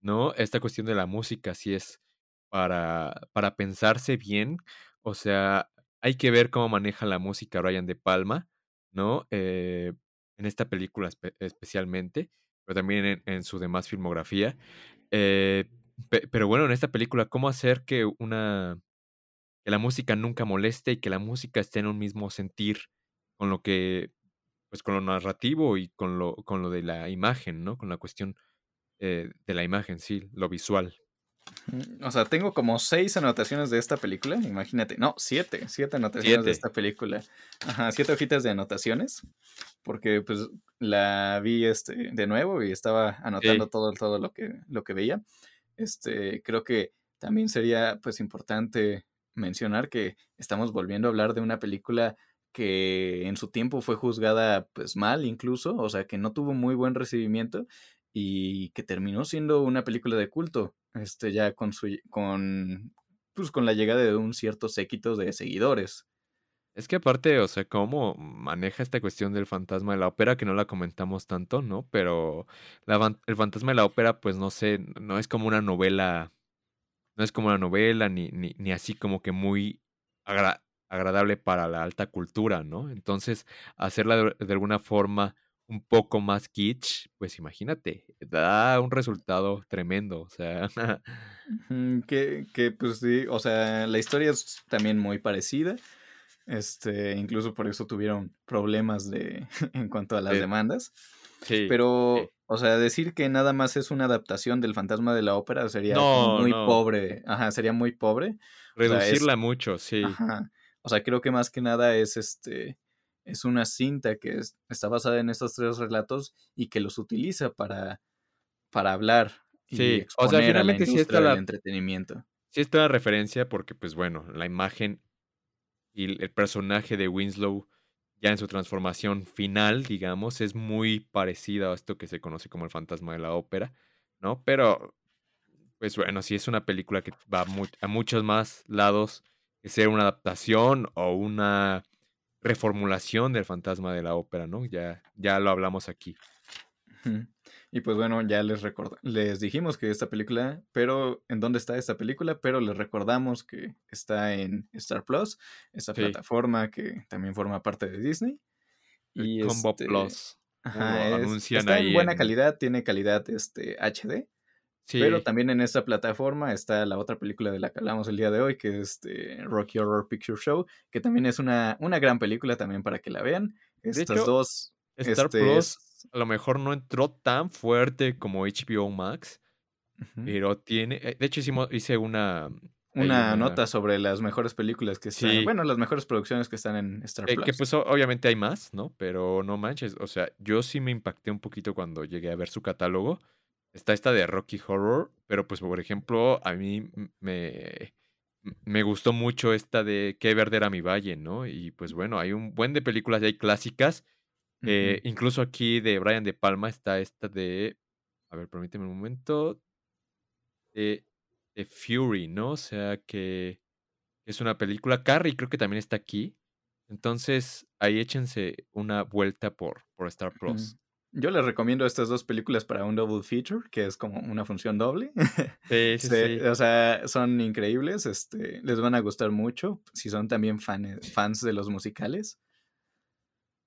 ¿no? 0.02 0.34
Esta 0.36 0.60
cuestión 0.60 0.86
de 0.86 0.96
la 0.96 1.06
música 1.06 1.56
sí 1.56 1.74
es 1.74 2.02
para, 2.50 3.30
para 3.34 3.56
pensarse 3.56 4.18
bien. 4.18 4.58
O 5.04 5.14
sea, 5.14 5.70
hay 6.02 6.16
que 6.16 6.32
ver 6.32 6.50
cómo 6.50 6.70
maneja 6.70 7.06
la 7.06 7.20
música 7.20 7.62
Ryan 7.62 7.86
De 7.86 7.96
Palma, 7.96 8.50
¿no? 8.92 9.28
Eh, 9.32 9.94
en 10.38 10.46
esta 10.46 10.66
película 10.66 11.10
especialmente, 11.40 12.30
pero 12.66 12.76
también 12.76 13.22
en, 13.26 13.44
su 13.44 13.60
demás 13.60 13.88
filmografía. 13.88 14.58
Eh, 15.12 15.66
pero 16.32 16.48
bueno, 16.48 16.66
en 16.66 16.72
esta 16.72 16.92
película, 16.92 17.26
¿cómo 17.26 17.48
hacer 17.48 17.84
que 17.86 18.06
una 18.20 18.78
que 19.64 19.72
la 19.72 19.78
música 19.78 20.16
nunca 20.16 20.46
moleste 20.46 20.94
y 20.94 20.98
que 20.98 21.10
la 21.10 21.20
música 21.20 21.60
esté 21.60 21.80
en 21.80 21.88
un 21.88 21.98
mismo 21.98 22.30
sentir 22.30 22.90
con 23.38 23.50
lo 23.50 23.62
que, 23.62 24.12
pues 24.70 24.84
con 24.84 24.96
lo 24.96 25.02
narrativo 25.02 25.78
y 25.78 25.90
con 25.90 26.20
lo, 26.20 26.36
con 26.36 26.62
lo 26.62 26.70
de 26.70 26.84
la 26.84 27.10
imagen, 27.10 27.64
¿no? 27.64 27.78
Con 27.78 27.90
la 27.90 27.98
cuestión 27.98 28.36
eh, 29.00 29.32
de 29.46 29.54
la 29.54 29.64
imagen, 29.64 30.00
sí, 30.00 30.30
lo 30.34 30.50
visual. 30.50 30.94
O 32.02 32.12
sea, 32.12 32.26
tengo 32.26 32.54
como 32.54 32.78
seis 32.80 33.18
anotaciones 33.18 33.70
de 33.70 33.80
esta 33.80 33.98
película, 33.98 34.36
imagínate. 34.36 34.98
No, 34.98 35.16
siete, 35.18 35.68
siete 35.68 35.98
anotaciones 35.98 36.46
de 36.46 36.52
esta 36.52 36.72
película. 36.72 37.24
Ajá, 37.66 37.92
siete 37.92 38.12
hojitas 38.12 38.44
de 38.44 38.52
anotaciones, 38.52 39.22
porque 39.84 40.22
pues 40.22 40.50
la 40.80 41.40
vi 41.44 41.66
este, 41.66 42.12
de 42.12 42.28
nuevo 42.28 42.62
y 42.64 42.72
estaba 42.72 43.18
anotando 43.24 43.68
todo, 43.68 43.92
todo 43.94 44.20
lo 44.20 44.32
que, 44.32 44.54
lo 44.68 44.84
que 44.84 44.94
veía. 44.94 45.22
Este, 45.78 46.42
creo 46.44 46.64
que 46.64 46.92
también 47.20 47.50
sería 47.50 48.00
pues 48.04 48.20
importante 48.20 49.06
mencionar 49.36 49.90
que 49.90 50.18
estamos 50.38 50.72
volviendo 50.72 51.08
a 51.08 51.12
hablar 51.12 51.34
de 51.34 51.42
una 51.42 51.60
película 51.60 52.16
que 52.52 53.28
en 53.28 53.36
su 53.36 53.48
tiempo 53.50 53.82
fue 53.82 53.96
juzgada 53.96 54.68
pues 54.74 54.96
mal 54.96 55.26
incluso, 55.26 55.76
o 55.76 55.90
sea 55.90 56.06
que 56.06 56.20
no 56.20 56.34
tuvo 56.34 56.54
muy 56.54 56.76
buen 56.76 56.94
recibimiento 56.94 57.66
y 58.14 58.70
que 58.72 58.84
terminó 58.84 59.26
siendo 59.26 59.62
una 59.64 59.84
película 59.84 60.16
de 60.16 60.30
culto, 60.30 60.76
este 60.94 61.32
ya 61.32 61.54
con 61.54 61.74
su 61.74 61.88
con 62.10 62.94
pues 63.34 63.52
con 63.52 63.66
la 63.66 63.74
llegada 63.74 64.02
de 64.04 64.16
un 64.16 64.34
cierto 64.34 64.70
séquito 64.70 65.16
de 65.16 65.34
seguidores. 65.34 66.06
Es 66.76 66.88
que 66.88 66.96
aparte, 66.96 67.40
o 67.40 67.48
sea, 67.48 67.66
cómo 67.66 68.16
maneja 68.16 68.82
esta 68.82 69.00
cuestión 69.00 69.32
del 69.34 69.46
fantasma 69.46 69.94
de 69.94 70.00
la 70.00 70.08
ópera, 70.08 70.38
que 70.38 70.46
no 70.46 70.56
la 70.56 70.66
comentamos 70.66 71.28
tanto, 71.28 71.62
¿no? 71.62 71.88
Pero 71.92 72.48
la, 72.88 73.16
el 73.28 73.36
fantasma 73.36 73.72
de 73.72 73.76
la 73.76 73.86
ópera, 73.86 74.20
pues 74.20 74.38
no 74.38 74.50
sé, 74.50 74.80
no 75.00 75.20
es 75.20 75.28
como 75.28 75.48
una 75.48 75.62
novela, 75.62 76.32
no 77.18 77.24
es 77.24 77.32
como 77.32 77.48
una 77.50 77.60
novela, 77.60 78.10
ni, 78.10 78.30
ni, 78.30 78.56
ni 78.58 78.72
así 78.72 78.96
como 78.96 79.22
que 79.22 79.32
muy 79.32 79.82
agradable 80.90 81.38
para 81.38 81.68
la 81.68 81.84
alta 81.84 82.08
cultura, 82.08 82.64
¿no? 82.64 82.90
Entonces, 82.90 83.46
hacerla 83.78 84.36
de 84.40 84.54
alguna 84.54 84.80
forma 84.80 85.36
un 85.68 85.82
poco 85.82 86.20
más 86.20 86.50
kitsch, 86.50 87.08
pues 87.18 87.40
imagínate, 87.40 88.06
da 88.20 88.80
un 88.80 88.92
resultado 88.92 89.64
tremendo, 89.68 90.22
o 90.22 90.30
sea. 90.30 90.70
que, 92.08 92.46
que 92.54 92.72
pues 92.72 93.00
sí, 93.00 93.26
o 93.30 93.40
sea, 93.40 93.88
la 93.88 94.00
historia 94.00 94.32
es 94.32 94.62
también 94.70 95.00
muy 95.00 95.20
parecida. 95.20 95.76
Este, 96.46 97.14
incluso 97.14 97.54
por 97.54 97.68
eso 97.68 97.88
tuvieron 97.88 98.36
problemas 98.46 99.10
de 99.10 99.48
en 99.74 99.90
cuanto 99.90 100.18
a 100.18 100.22
las 100.22 100.34
demandas. 100.34 100.94
Sí. 101.42 101.68
Pero, 101.70 102.30
o 102.46 102.58
sea, 102.58 102.78
decir 102.78 103.14
que 103.14 103.28
nada 103.30 103.54
más 103.54 103.78
es 103.78 103.92
una 103.92 104.06
adaptación 104.06 104.62
del 104.62 104.74
fantasma 104.74 105.16
de 105.16 105.22
la 105.22 105.36
ópera 105.36 105.68
sería 105.70 105.98
muy 105.98 106.52
pobre. 106.52 107.24
Ajá, 107.26 107.52
sería 107.52 107.74
muy 107.74 107.92
pobre. 107.92 108.38
Reducirla 108.76 109.36
mucho, 109.36 109.78
sí. 109.78 110.04
Ajá. 110.04 110.52
O 110.82 110.90
sea, 110.90 111.04
creo 111.04 111.22
que 111.22 111.32
más 111.32 111.50
que 111.50 111.62
nada 111.62 111.96
es 111.96 112.18
este 112.18 112.78
es 113.26 113.46
una 113.46 113.66
cinta 113.66 114.16
que 114.18 114.40
está 114.70 114.88
basada 114.88 115.20
en 115.20 115.30
estos 115.30 115.54
tres 115.54 115.78
relatos 115.78 116.34
y 116.56 116.68
que 116.68 116.80
los 116.80 116.98
utiliza 116.98 117.52
para, 117.54 118.02
para 118.70 118.94
hablar 118.94 119.32
y 119.68 119.78
sí. 119.78 119.94
exponer 119.96 120.28
o 120.28 120.30
sea, 120.30 120.48
finalmente 120.48 120.84
a 120.84 120.86
la 120.86 120.92
industria 120.92 121.20
sí 121.20 121.26
del 121.26 121.38
entretenimiento. 121.38 122.26
Sí 122.50 122.62
está 122.62 122.80
la 122.80 122.88
referencia 122.88 123.50
porque, 123.50 123.76
pues 123.76 123.96
bueno, 123.96 124.26
la 124.34 124.46
imagen 124.46 125.02
y 125.94 126.22
el 126.22 126.32
personaje 126.32 126.98
de 126.98 127.08
Winslow 127.08 127.68
ya 128.24 128.30
en 128.30 128.38
su 128.38 128.48
transformación 128.48 129.26
final, 129.26 129.84
digamos, 129.84 130.40
es 130.40 130.56
muy 130.56 131.02
parecida 131.02 131.72
a 131.72 131.74
esto 131.74 131.98
que 131.98 132.08
se 132.08 132.22
conoce 132.22 132.50
como 132.50 132.64
el 132.64 132.72
fantasma 132.72 133.14
de 133.14 133.20
la 133.20 133.34
ópera, 133.34 133.74
¿no? 134.20 134.42
Pero, 134.46 134.96
pues 135.78 135.98
bueno, 135.98 136.22
sí 136.22 136.36
es 136.36 136.48
una 136.48 136.66
película 136.66 137.02
que 137.02 137.12
va 137.32 137.46
a 137.82 137.88
muchos 137.88 138.24
más 138.24 138.64
lados 138.68 139.24
que 139.62 139.70
ser 139.70 139.90
una 139.90 140.04
adaptación 140.04 140.90
o 140.94 141.14
una 141.14 141.84
reformulación 142.44 143.34
del 143.34 143.46
fantasma 143.46 143.94
de 143.94 144.04
la 144.04 144.16
ópera, 144.16 144.48
¿no? 144.48 144.66
Ya, 144.66 145.02
ya 145.16 145.40
lo 145.40 145.50
hablamos 145.50 145.90
aquí. 145.90 146.16
Y 147.72 147.82
pues 147.82 147.98
bueno, 147.98 148.22
ya 148.22 148.44
les 148.44 148.62
les 149.02 149.40
dijimos 149.40 149.78
que 149.78 149.90
esta 149.90 150.10
película, 150.10 150.62
pero 150.72 151.24
¿en 151.28 151.40
dónde 151.40 151.58
está 151.58 151.78
esta 151.78 151.98
película? 151.98 152.40
Pero 152.40 152.62
les 152.62 152.78
recordamos 152.78 153.44
que 153.44 153.76
está 153.90 154.36
en 154.36 154.70
Star 154.74 155.04
Plus, 155.04 155.40
esta 155.72 155.94
plataforma 155.94 156.70
que 156.70 157.06
también 157.10 157.34
forma 157.34 157.64
parte 157.64 157.90
de 157.90 158.00
Disney. 158.00 158.40
y 159.14 159.42
Combo 159.42 159.72
este, 159.72 159.86
Plus. 159.86 160.38
Ajá, 160.62 161.20
está 161.20 161.80
en 161.80 161.94
buena 161.94 162.16
calidad, 162.16 162.58
tiene 162.58 162.84
calidad 162.84 163.30
este, 163.30 163.76
HD. 163.80 164.28
Pero 164.92 165.24
también 165.24 165.50
en 165.50 165.62
esta 165.62 165.86
plataforma 165.86 166.54
está 166.54 166.86
la 166.86 166.98
otra 166.98 167.18
película 167.18 167.52
de 167.52 167.60
la 167.60 167.70
que 167.70 167.80
hablamos 167.80 168.08
el 168.08 168.18
día 168.18 168.32
de 168.32 168.42
hoy, 168.42 168.58
que 168.58 168.68
es 168.68 168.76
este 168.76 169.38
Rocky 169.44 169.80
Horror 169.80 170.08
Picture 170.08 170.40
Show, 170.40 170.66
que 170.92 171.00
también 171.00 171.26
es 171.26 171.40
una, 171.40 171.78
una 171.80 172.00
gran 172.00 172.20
película 172.20 172.58
también 172.58 172.84
para 172.84 173.00
que 173.00 173.10
la 173.10 173.22
vean. 173.22 173.56
Estas 173.82 174.26
dos. 174.26 174.74
Star 174.96 175.26
este, 175.26 175.40
Plus 175.40 175.80
a 176.12 176.18
lo 176.18 176.26
mejor 176.26 176.60
no 176.60 176.74
entró 176.74 177.10
tan 177.10 177.50
fuerte 177.50 178.18
como 178.18 178.46
HBO 178.46 178.90
Max, 178.90 179.42
pero 180.16 180.58
tiene. 180.58 181.00
Eh, 181.02 181.16
de 181.20 181.26
hecho, 181.26 181.40
hicimos, 181.40 181.70
hice 181.72 181.98
una. 181.98 182.50
Una, 182.96 183.36
nota 183.36 183.66
sobre 183.66 183.98
las 183.98 184.22
mejores 184.22 184.54
películas 184.54 185.00
que 185.00 185.10
están. 185.10 185.44
Bueno, 185.44 185.64
las 185.64 185.80
mejores 185.80 186.06
producciones 186.06 186.48
que 186.48 186.58
están 186.58 186.76
en 186.76 187.02
Star 187.04 187.28
eh, 187.28 187.36
Plus. 187.36 187.46
que 187.46 187.54
pues 187.54 187.74
obviamente 187.74 188.28
hay 188.28 188.36
más, 188.36 188.72
¿no? 188.72 188.94
Pero 188.98 189.42
no 189.42 189.58
manches. 189.58 189.96
O 190.00 190.06
sea, 190.06 190.32
yo 190.38 190.62
sí 190.62 190.80
me 190.80 190.92
impacté 190.92 191.32
un 191.32 191.40
poquito 191.40 191.74
cuando 191.74 192.06
llegué 192.06 192.32
a 192.32 192.36
ver 192.36 192.50
su 192.50 192.62
catálogo. 192.62 193.20
Está 193.74 193.94
esta 193.94 194.12
de 194.12 194.28
Rocky 194.28 194.62
Horror, 194.66 195.12
pero 195.28 195.48
pues 195.48 195.60
por 195.60 195.80
ejemplo, 195.80 196.40
a 196.46 196.54
mí 196.54 196.92
me, 197.20 197.94
me 198.66 198.84
gustó 198.84 199.14
mucho 199.14 199.54
esta 199.54 199.84
de 199.84 200.18
Qué 200.20 200.34
verde 200.36 200.58
era 200.58 200.70
mi 200.70 200.82
valle, 200.82 201.16
¿no? 201.16 201.48
Y 201.48 201.72
pues 201.72 201.94
bueno, 201.94 202.20
hay 202.20 202.34
un 202.34 202.54
buen 202.54 202.74
de 202.74 202.82
películas 202.82 203.22
hay 203.24 203.38
clásicas. 203.38 204.06
Eh, 204.66 205.02
incluso 205.04 205.42
aquí 205.42 205.82
de 205.82 206.00
Brian 206.00 206.24
De 206.24 206.34
Palma 206.34 206.70
está 206.70 207.00
esta 207.00 207.28
de, 207.28 207.78
a 208.32 208.38
ver, 208.38 208.48
permíteme 208.48 208.86
un 208.86 208.96
momento, 208.96 209.60
de, 210.74 211.06
de 211.56 211.66
Fury, 211.66 212.28
¿no? 212.28 212.52
O 212.52 212.58
sea 212.58 212.98
que 212.98 213.60
es 214.26 214.42
una 214.42 214.58
película. 214.58 215.04
Carrie 215.04 215.36
creo 215.36 215.50
que 215.50 215.58
también 215.58 215.80
está 215.80 215.96
aquí. 215.96 216.38
Entonces, 216.90 217.68
ahí 217.80 218.00
échense 218.00 218.68
una 218.72 219.04
vuelta 219.04 219.56
por, 219.56 219.84
por 219.96 220.08
Star 220.08 220.34
Plus. 220.34 220.78
Yo 221.16 221.30
les 221.30 221.46
recomiendo 221.46 221.86
estas 221.86 222.10
dos 222.10 222.24
películas 222.24 222.66
para 222.66 222.86
un 222.86 222.96
double 222.96 223.22
feature, 223.22 223.62
que 223.70 223.86
es 223.86 223.98
como 223.98 224.20
una 224.20 224.46
función 224.46 224.78
doble. 224.78 225.12
Sí, 225.70 225.96
sí, 225.98 226.08
sí. 226.10 226.40
O 226.42 226.56
sea, 226.56 227.08
son 227.08 227.40
increíbles, 227.40 228.06
este, 228.06 228.62
les 228.64 228.80
van 228.80 228.96
a 228.96 229.00
gustar 229.00 229.32
mucho 229.32 229.82
si 229.94 230.10
son 230.10 230.28
también 230.28 230.60
fans 230.60 231.42
de 231.42 231.54
los 231.54 231.70
musicales. 231.70 232.40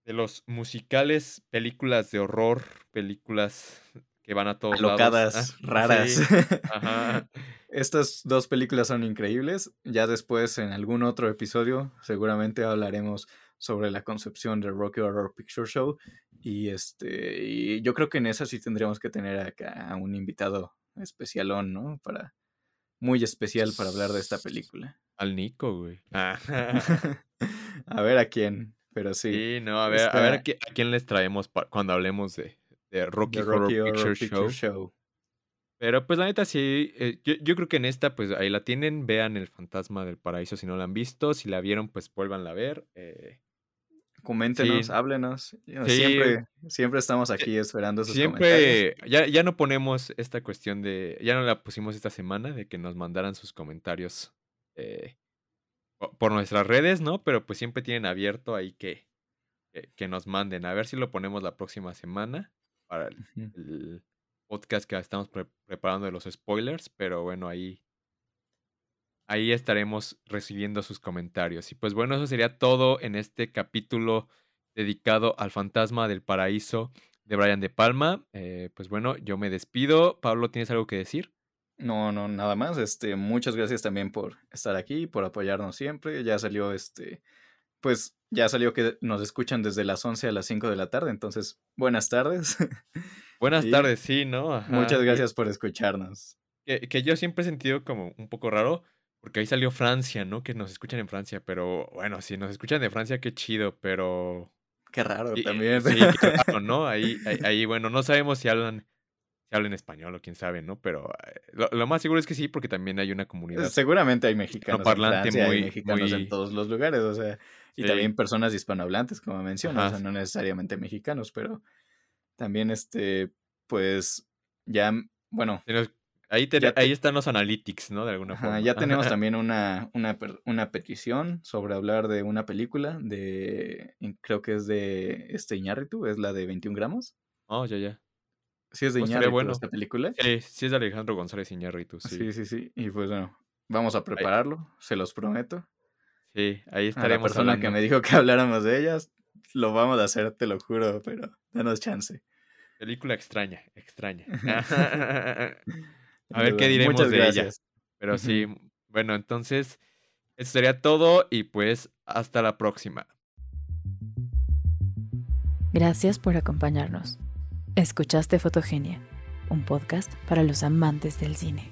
De 0.05 0.12
los 0.12 0.44
musicales, 0.47 1.42
películas 1.51 2.11
de 2.11 2.18
horror, 2.18 2.62
películas 2.92 3.80
que 4.22 4.34
van 4.34 4.49
a 4.49 4.59
todos 4.59 4.78
Alocadas, 4.78 5.34
lados. 5.34 5.57
Ah, 5.62 5.66
raras. 5.66 6.20
Ajá. 6.72 7.28
Estas 7.68 8.22
dos 8.24 8.49
películas 8.49 8.88
son 8.88 9.05
increíbles. 9.05 9.72
Ya 9.84 10.07
después, 10.07 10.59
en 10.59 10.72
algún 10.72 11.03
otro 11.05 11.28
episodio, 11.28 11.92
seguramente 12.03 12.64
hablaremos 12.64 13.28
sobre 13.59 13.90
la 13.90 14.02
concepción 14.02 14.61
de 14.61 14.70
Rocky 14.70 15.00
Horror 15.00 15.34
Picture 15.34 15.66
Show. 15.66 15.98
Y 16.40 16.68
este, 16.68 17.44
y 17.44 17.80
yo 17.82 17.94
creo 17.94 18.09
que 18.09 18.18
en 18.18 18.26
esa 18.26 18.46
sí 18.46 18.61
tendríamos 18.61 18.98
que 18.98 19.11
tener 19.11 19.40
acá 19.40 19.88
a 19.88 19.96
un 19.96 20.14
invitado 20.14 20.74
especialón, 20.94 21.72
¿no? 21.72 21.98
Para, 22.02 22.34
muy 23.00 23.22
especial 23.22 23.72
para 23.76 23.90
hablar 23.90 24.11
de 24.11 24.20
esta 24.20 24.38
película. 24.38 24.98
Al 25.16 25.36
Nico, 25.36 25.78
güey. 25.78 26.00
Ah. 26.12 26.38
a 27.86 28.02
ver 28.02 28.18
a 28.18 28.26
quién, 28.26 28.74
pero 28.92 29.14
sí. 29.14 29.32
Sí, 29.32 29.61
no, 29.62 29.80
a 29.80 29.88
ver, 29.88 30.09
a 30.12 30.20
ver 30.20 30.32
a, 30.34 30.42
quién 30.42 30.90
les 30.90 31.07
traemos 31.07 31.50
cuando 31.70 31.92
hablemos 31.92 32.36
de, 32.36 32.59
de 32.90 33.07
Rocky, 33.07 33.40
Horror, 33.40 33.68
Picture, 34.18 34.50
Show. 34.50 34.92
Pero 35.78 36.07
pues 36.07 36.18
la 36.18 36.24
neta 36.24 36.46
sí, 36.46 36.94
eh, 36.96 37.20
yo, 37.22 37.34
yo, 37.34 37.54
creo 37.54 37.68
que 37.68 37.76
en 37.76 37.84
esta 37.84 38.16
pues 38.16 38.30
ahí 38.30 38.48
la 38.48 38.64
tienen, 38.64 39.07
vean 39.07 39.36
El 39.36 39.48
Fantasma 39.48 40.07
del 40.07 40.16
Paraíso 40.16 40.57
si 40.57 40.66
no 40.66 40.76
la 40.76 40.84
han 40.84 40.94
visto, 40.94 41.34
si 41.34 41.50
la 41.50 41.61
vieron 41.61 41.88
pues 41.88 42.12
vuelvan 42.14 42.46
a 42.46 42.54
ver. 42.54 42.86
Eh, 42.94 43.40
Coméntenos, 44.26 44.90
háblenos. 44.90 45.56
Siempre, 45.86 46.46
siempre 46.66 46.98
estamos 46.98 47.30
aquí 47.30 47.56
esperando 47.56 48.02
sus 48.02 48.16
siempre, 48.16 48.96
Ya, 49.06 49.24
ya 49.28 49.44
no 49.44 49.56
ponemos 49.56 50.12
esta 50.16 50.42
cuestión 50.42 50.82
de, 50.82 51.16
ya 51.22 51.36
no 51.36 51.42
la 51.42 51.62
pusimos 51.62 51.94
esta 51.94 52.10
semana 52.10 52.50
de 52.50 52.66
que 52.66 52.76
nos 52.76 52.96
mandaran 52.96 53.36
sus 53.36 53.52
comentarios 53.52 54.34
eh, 54.74 55.14
por 56.18 56.32
nuestras 56.32 56.66
redes, 56.66 57.00
¿no? 57.00 57.22
Pero 57.22 57.46
pues 57.46 57.60
siempre 57.60 57.84
tienen 57.84 58.04
abierto 58.04 58.56
ahí 58.56 58.72
que, 58.72 59.06
que, 59.94 60.08
nos 60.08 60.26
manden. 60.26 60.64
A 60.64 60.74
ver 60.74 60.88
si 60.88 60.96
lo 60.96 61.12
ponemos 61.12 61.44
la 61.44 61.56
próxima 61.56 61.94
semana 61.94 62.52
para 62.88 63.06
el, 63.06 64.02
podcast 64.48 64.90
que 64.90 64.98
estamos 64.98 65.30
preparando 65.66 66.06
de 66.06 66.12
los 66.12 66.24
spoilers, 66.24 66.88
pero 66.88 67.22
bueno, 67.22 67.46
ahí 67.46 67.80
ahí 69.26 69.52
estaremos 69.52 70.18
recibiendo 70.26 70.82
sus 70.82 71.00
comentarios. 71.00 71.70
Y 71.72 71.74
pues 71.74 71.94
bueno, 71.94 72.14
eso 72.14 72.26
sería 72.26 72.58
todo 72.58 73.00
en 73.00 73.14
este 73.14 73.52
capítulo 73.52 74.28
dedicado 74.74 75.34
al 75.38 75.50
fantasma 75.50 76.08
del 76.08 76.22
paraíso 76.22 76.92
de 77.24 77.36
Brian 77.36 77.60
De 77.60 77.70
Palma. 77.70 78.26
Eh, 78.32 78.70
pues 78.74 78.88
bueno, 78.88 79.16
yo 79.16 79.36
me 79.36 79.50
despido. 79.50 80.20
Pablo, 80.20 80.50
¿tienes 80.50 80.70
algo 80.70 80.86
que 80.86 80.96
decir? 80.96 81.32
No, 81.78 82.12
no, 82.12 82.28
nada 82.28 82.56
más. 82.56 82.78
Este, 82.78 83.16
muchas 83.16 83.56
gracias 83.56 83.82
también 83.82 84.12
por 84.12 84.38
estar 84.50 84.76
aquí, 84.76 85.06
por 85.06 85.24
apoyarnos 85.24 85.76
siempre. 85.76 86.22
Ya 86.24 86.38
salió 86.38 86.72
este, 86.72 87.22
pues 87.80 88.16
ya 88.30 88.48
salió 88.48 88.72
que 88.72 88.98
nos 89.00 89.22
escuchan 89.22 89.62
desde 89.62 89.84
las 89.84 90.04
11 90.04 90.28
a 90.28 90.32
las 90.32 90.46
5 90.46 90.70
de 90.70 90.76
la 90.76 90.90
tarde, 90.90 91.10
entonces 91.10 91.60
buenas 91.76 92.08
tardes. 92.08 92.56
Buenas 93.38 93.68
tardes, 93.70 94.00
sí, 94.00 94.24
¿no? 94.24 94.64
Muchas 94.68 95.02
gracias 95.02 95.34
por 95.34 95.46
escucharnos. 95.46 96.38
Que, 96.64 96.88
que, 96.88 97.02
yo 97.02 97.16
siempre 97.16 97.42
he 97.42 97.44
sentido 97.44 97.84
como 97.84 98.14
un 98.16 98.30
poco 98.30 98.48
raro, 98.48 98.82
porque 99.26 99.40
ahí 99.40 99.46
salió 99.46 99.72
Francia, 99.72 100.24
¿no? 100.24 100.44
Que 100.44 100.54
nos 100.54 100.70
escuchan 100.70 101.00
en 101.00 101.08
Francia, 101.08 101.42
pero 101.44 101.90
bueno, 101.92 102.20
si 102.22 102.36
nos 102.36 102.48
escuchan 102.48 102.80
de 102.80 102.90
Francia, 102.90 103.20
qué 103.20 103.34
chido, 103.34 103.76
pero... 103.80 104.52
Qué 104.92 105.02
raro 105.02 105.34
también. 105.42 105.82
Sí, 105.82 105.98
qué 106.20 106.30
raro, 106.30 106.60
¿no? 106.60 106.86
Ahí, 106.86 107.16
ahí, 107.42 107.64
bueno, 107.64 107.90
no 107.90 108.04
sabemos 108.04 108.38
si 108.38 108.48
hablan, 108.48 108.86
si 109.50 109.56
hablan 109.56 109.72
español 109.72 110.14
o 110.14 110.20
quién 110.20 110.36
sabe, 110.36 110.62
¿no? 110.62 110.80
Pero 110.80 111.12
eh, 111.26 111.40
lo, 111.72 111.86
más 111.88 112.02
seguro 112.02 112.20
es 112.20 112.26
que 112.26 112.36
sí, 112.36 112.46
porque 112.46 112.68
también 112.68 113.00
hay 113.00 113.10
una 113.10 113.26
comunidad. 113.26 113.68
Seguramente 113.68 114.28
hay 114.28 114.36
mexicanos 114.36 114.82
parlante 114.82 115.30
en 115.30 115.34
Francia, 115.34 115.46
muy, 115.48 115.56
hay 115.56 115.64
mexicanos 115.64 116.12
en 116.12 116.28
todos 116.28 116.52
los 116.52 116.68
lugares, 116.68 117.00
o 117.00 117.14
sea, 117.14 117.36
y 117.74 117.84
también 117.84 118.14
personas 118.14 118.54
hispanohablantes, 118.54 119.20
como 119.20 119.42
mencionas, 119.42 119.86
o 119.86 119.96
sea, 119.96 120.04
no 120.04 120.12
necesariamente 120.12 120.76
mexicanos, 120.76 121.32
pero 121.32 121.62
también, 122.36 122.70
este, 122.70 123.32
pues, 123.66 124.24
ya, 124.66 124.92
bueno... 125.30 125.64
Ahí, 126.28 126.48
ahí 126.74 126.90
están 126.90 127.14
los 127.14 127.28
analytics, 127.28 127.92
¿no? 127.92 128.04
De 128.04 128.12
alguna 128.12 128.36
forma. 128.36 128.58
Ya 128.58 128.74
tenemos 128.74 129.08
también 129.08 129.36
una, 129.36 129.90
una, 129.94 130.18
una, 130.44 130.72
petición 130.72 131.40
sobre 131.44 131.74
hablar 131.74 132.08
de 132.08 132.24
una 132.24 132.46
película 132.46 132.98
de, 133.00 133.94
creo 134.20 134.42
que 134.42 134.56
es 134.56 134.66
de 134.66 135.28
este 135.30 135.54
Iñárritu, 135.54 136.06
es 136.06 136.18
la 136.18 136.32
de 136.32 136.46
21 136.46 136.74
gramos. 136.74 137.14
Oh, 137.46 137.64
ya, 137.66 137.76
ya. 137.76 138.00
Sí 138.72 138.86
es 138.86 138.94
de 138.94 139.00
pues 139.00 139.10
Iñárritu 139.10 139.50
esta 139.52 139.68
película. 139.68 140.12
Sí, 140.18 140.40
sí 140.40 140.66
es 140.66 140.72
de 140.72 140.76
Alejandro 140.76 141.14
González 141.14 141.52
Iñárritu, 141.52 142.00
sí. 142.00 142.16
Sí, 142.16 142.32
sí, 142.32 142.44
sí. 142.44 142.72
Y 142.74 142.90
pues 142.90 143.08
bueno, 143.08 143.38
vamos 143.68 143.94
a 143.94 144.02
prepararlo, 144.02 144.74
se 144.80 144.96
los 144.96 145.14
prometo. 145.14 145.68
Sí, 146.34 146.60
ahí 146.72 146.88
estaremos 146.88 146.96
a 146.96 147.08
la 147.08 147.22
persona 147.22 147.60
que 147.60 147.70
me 147.70 147.80
dijo 147.80 148.02
que 148.02 148.16
habláramos 148.16 148.64
de 148.64 148.80
ellas, 148.80 149.12
lo 149.54 149.72
vamos 149.72 150.00
a 150.00 150.04
hacer, 150.04 150.32
te 150.32 150.48
lo 150.48 150.58
juro, 150.58 151.00
pero 151.02 151.30
danos 151.52 151.78
chance. 151.78 152.24
Película 152.80 153.14
extraña, 153.14 153.62
extraña. 153.76 154.26
a 156.32 156.42
ver 156.42 156.56
qué 156.56 156.68
diremos 156.68 157.10
de 157.10 157.28
ella. 157.28 157.48
Pero 157.98 158.18
sí, 158.18 158.46
bueno, 158.88 159.14
entonces, 159.14 159.78
eso 160.36 160.52
sería 160.52 160.80
todo 160.80 161.26
y 161.30 161.44
pues 161.44 161.90
hasta 162.04 162.42
la 162.42 162.58
próxima. 162.58 163.06
Gracias 165.72 166.18
por 166.18 166.36
acompañarnos. 166.36 167.18
Escuchaste 167.74 168.38
Fotogenia, 168.38 169.00
un 169.50 169.62
podcast 169.64 170.12
para 170.26 170.42
los 170.42 170.62
amantes 170.62 171.20
del 171.20 171.36
cine. 171.36 171.70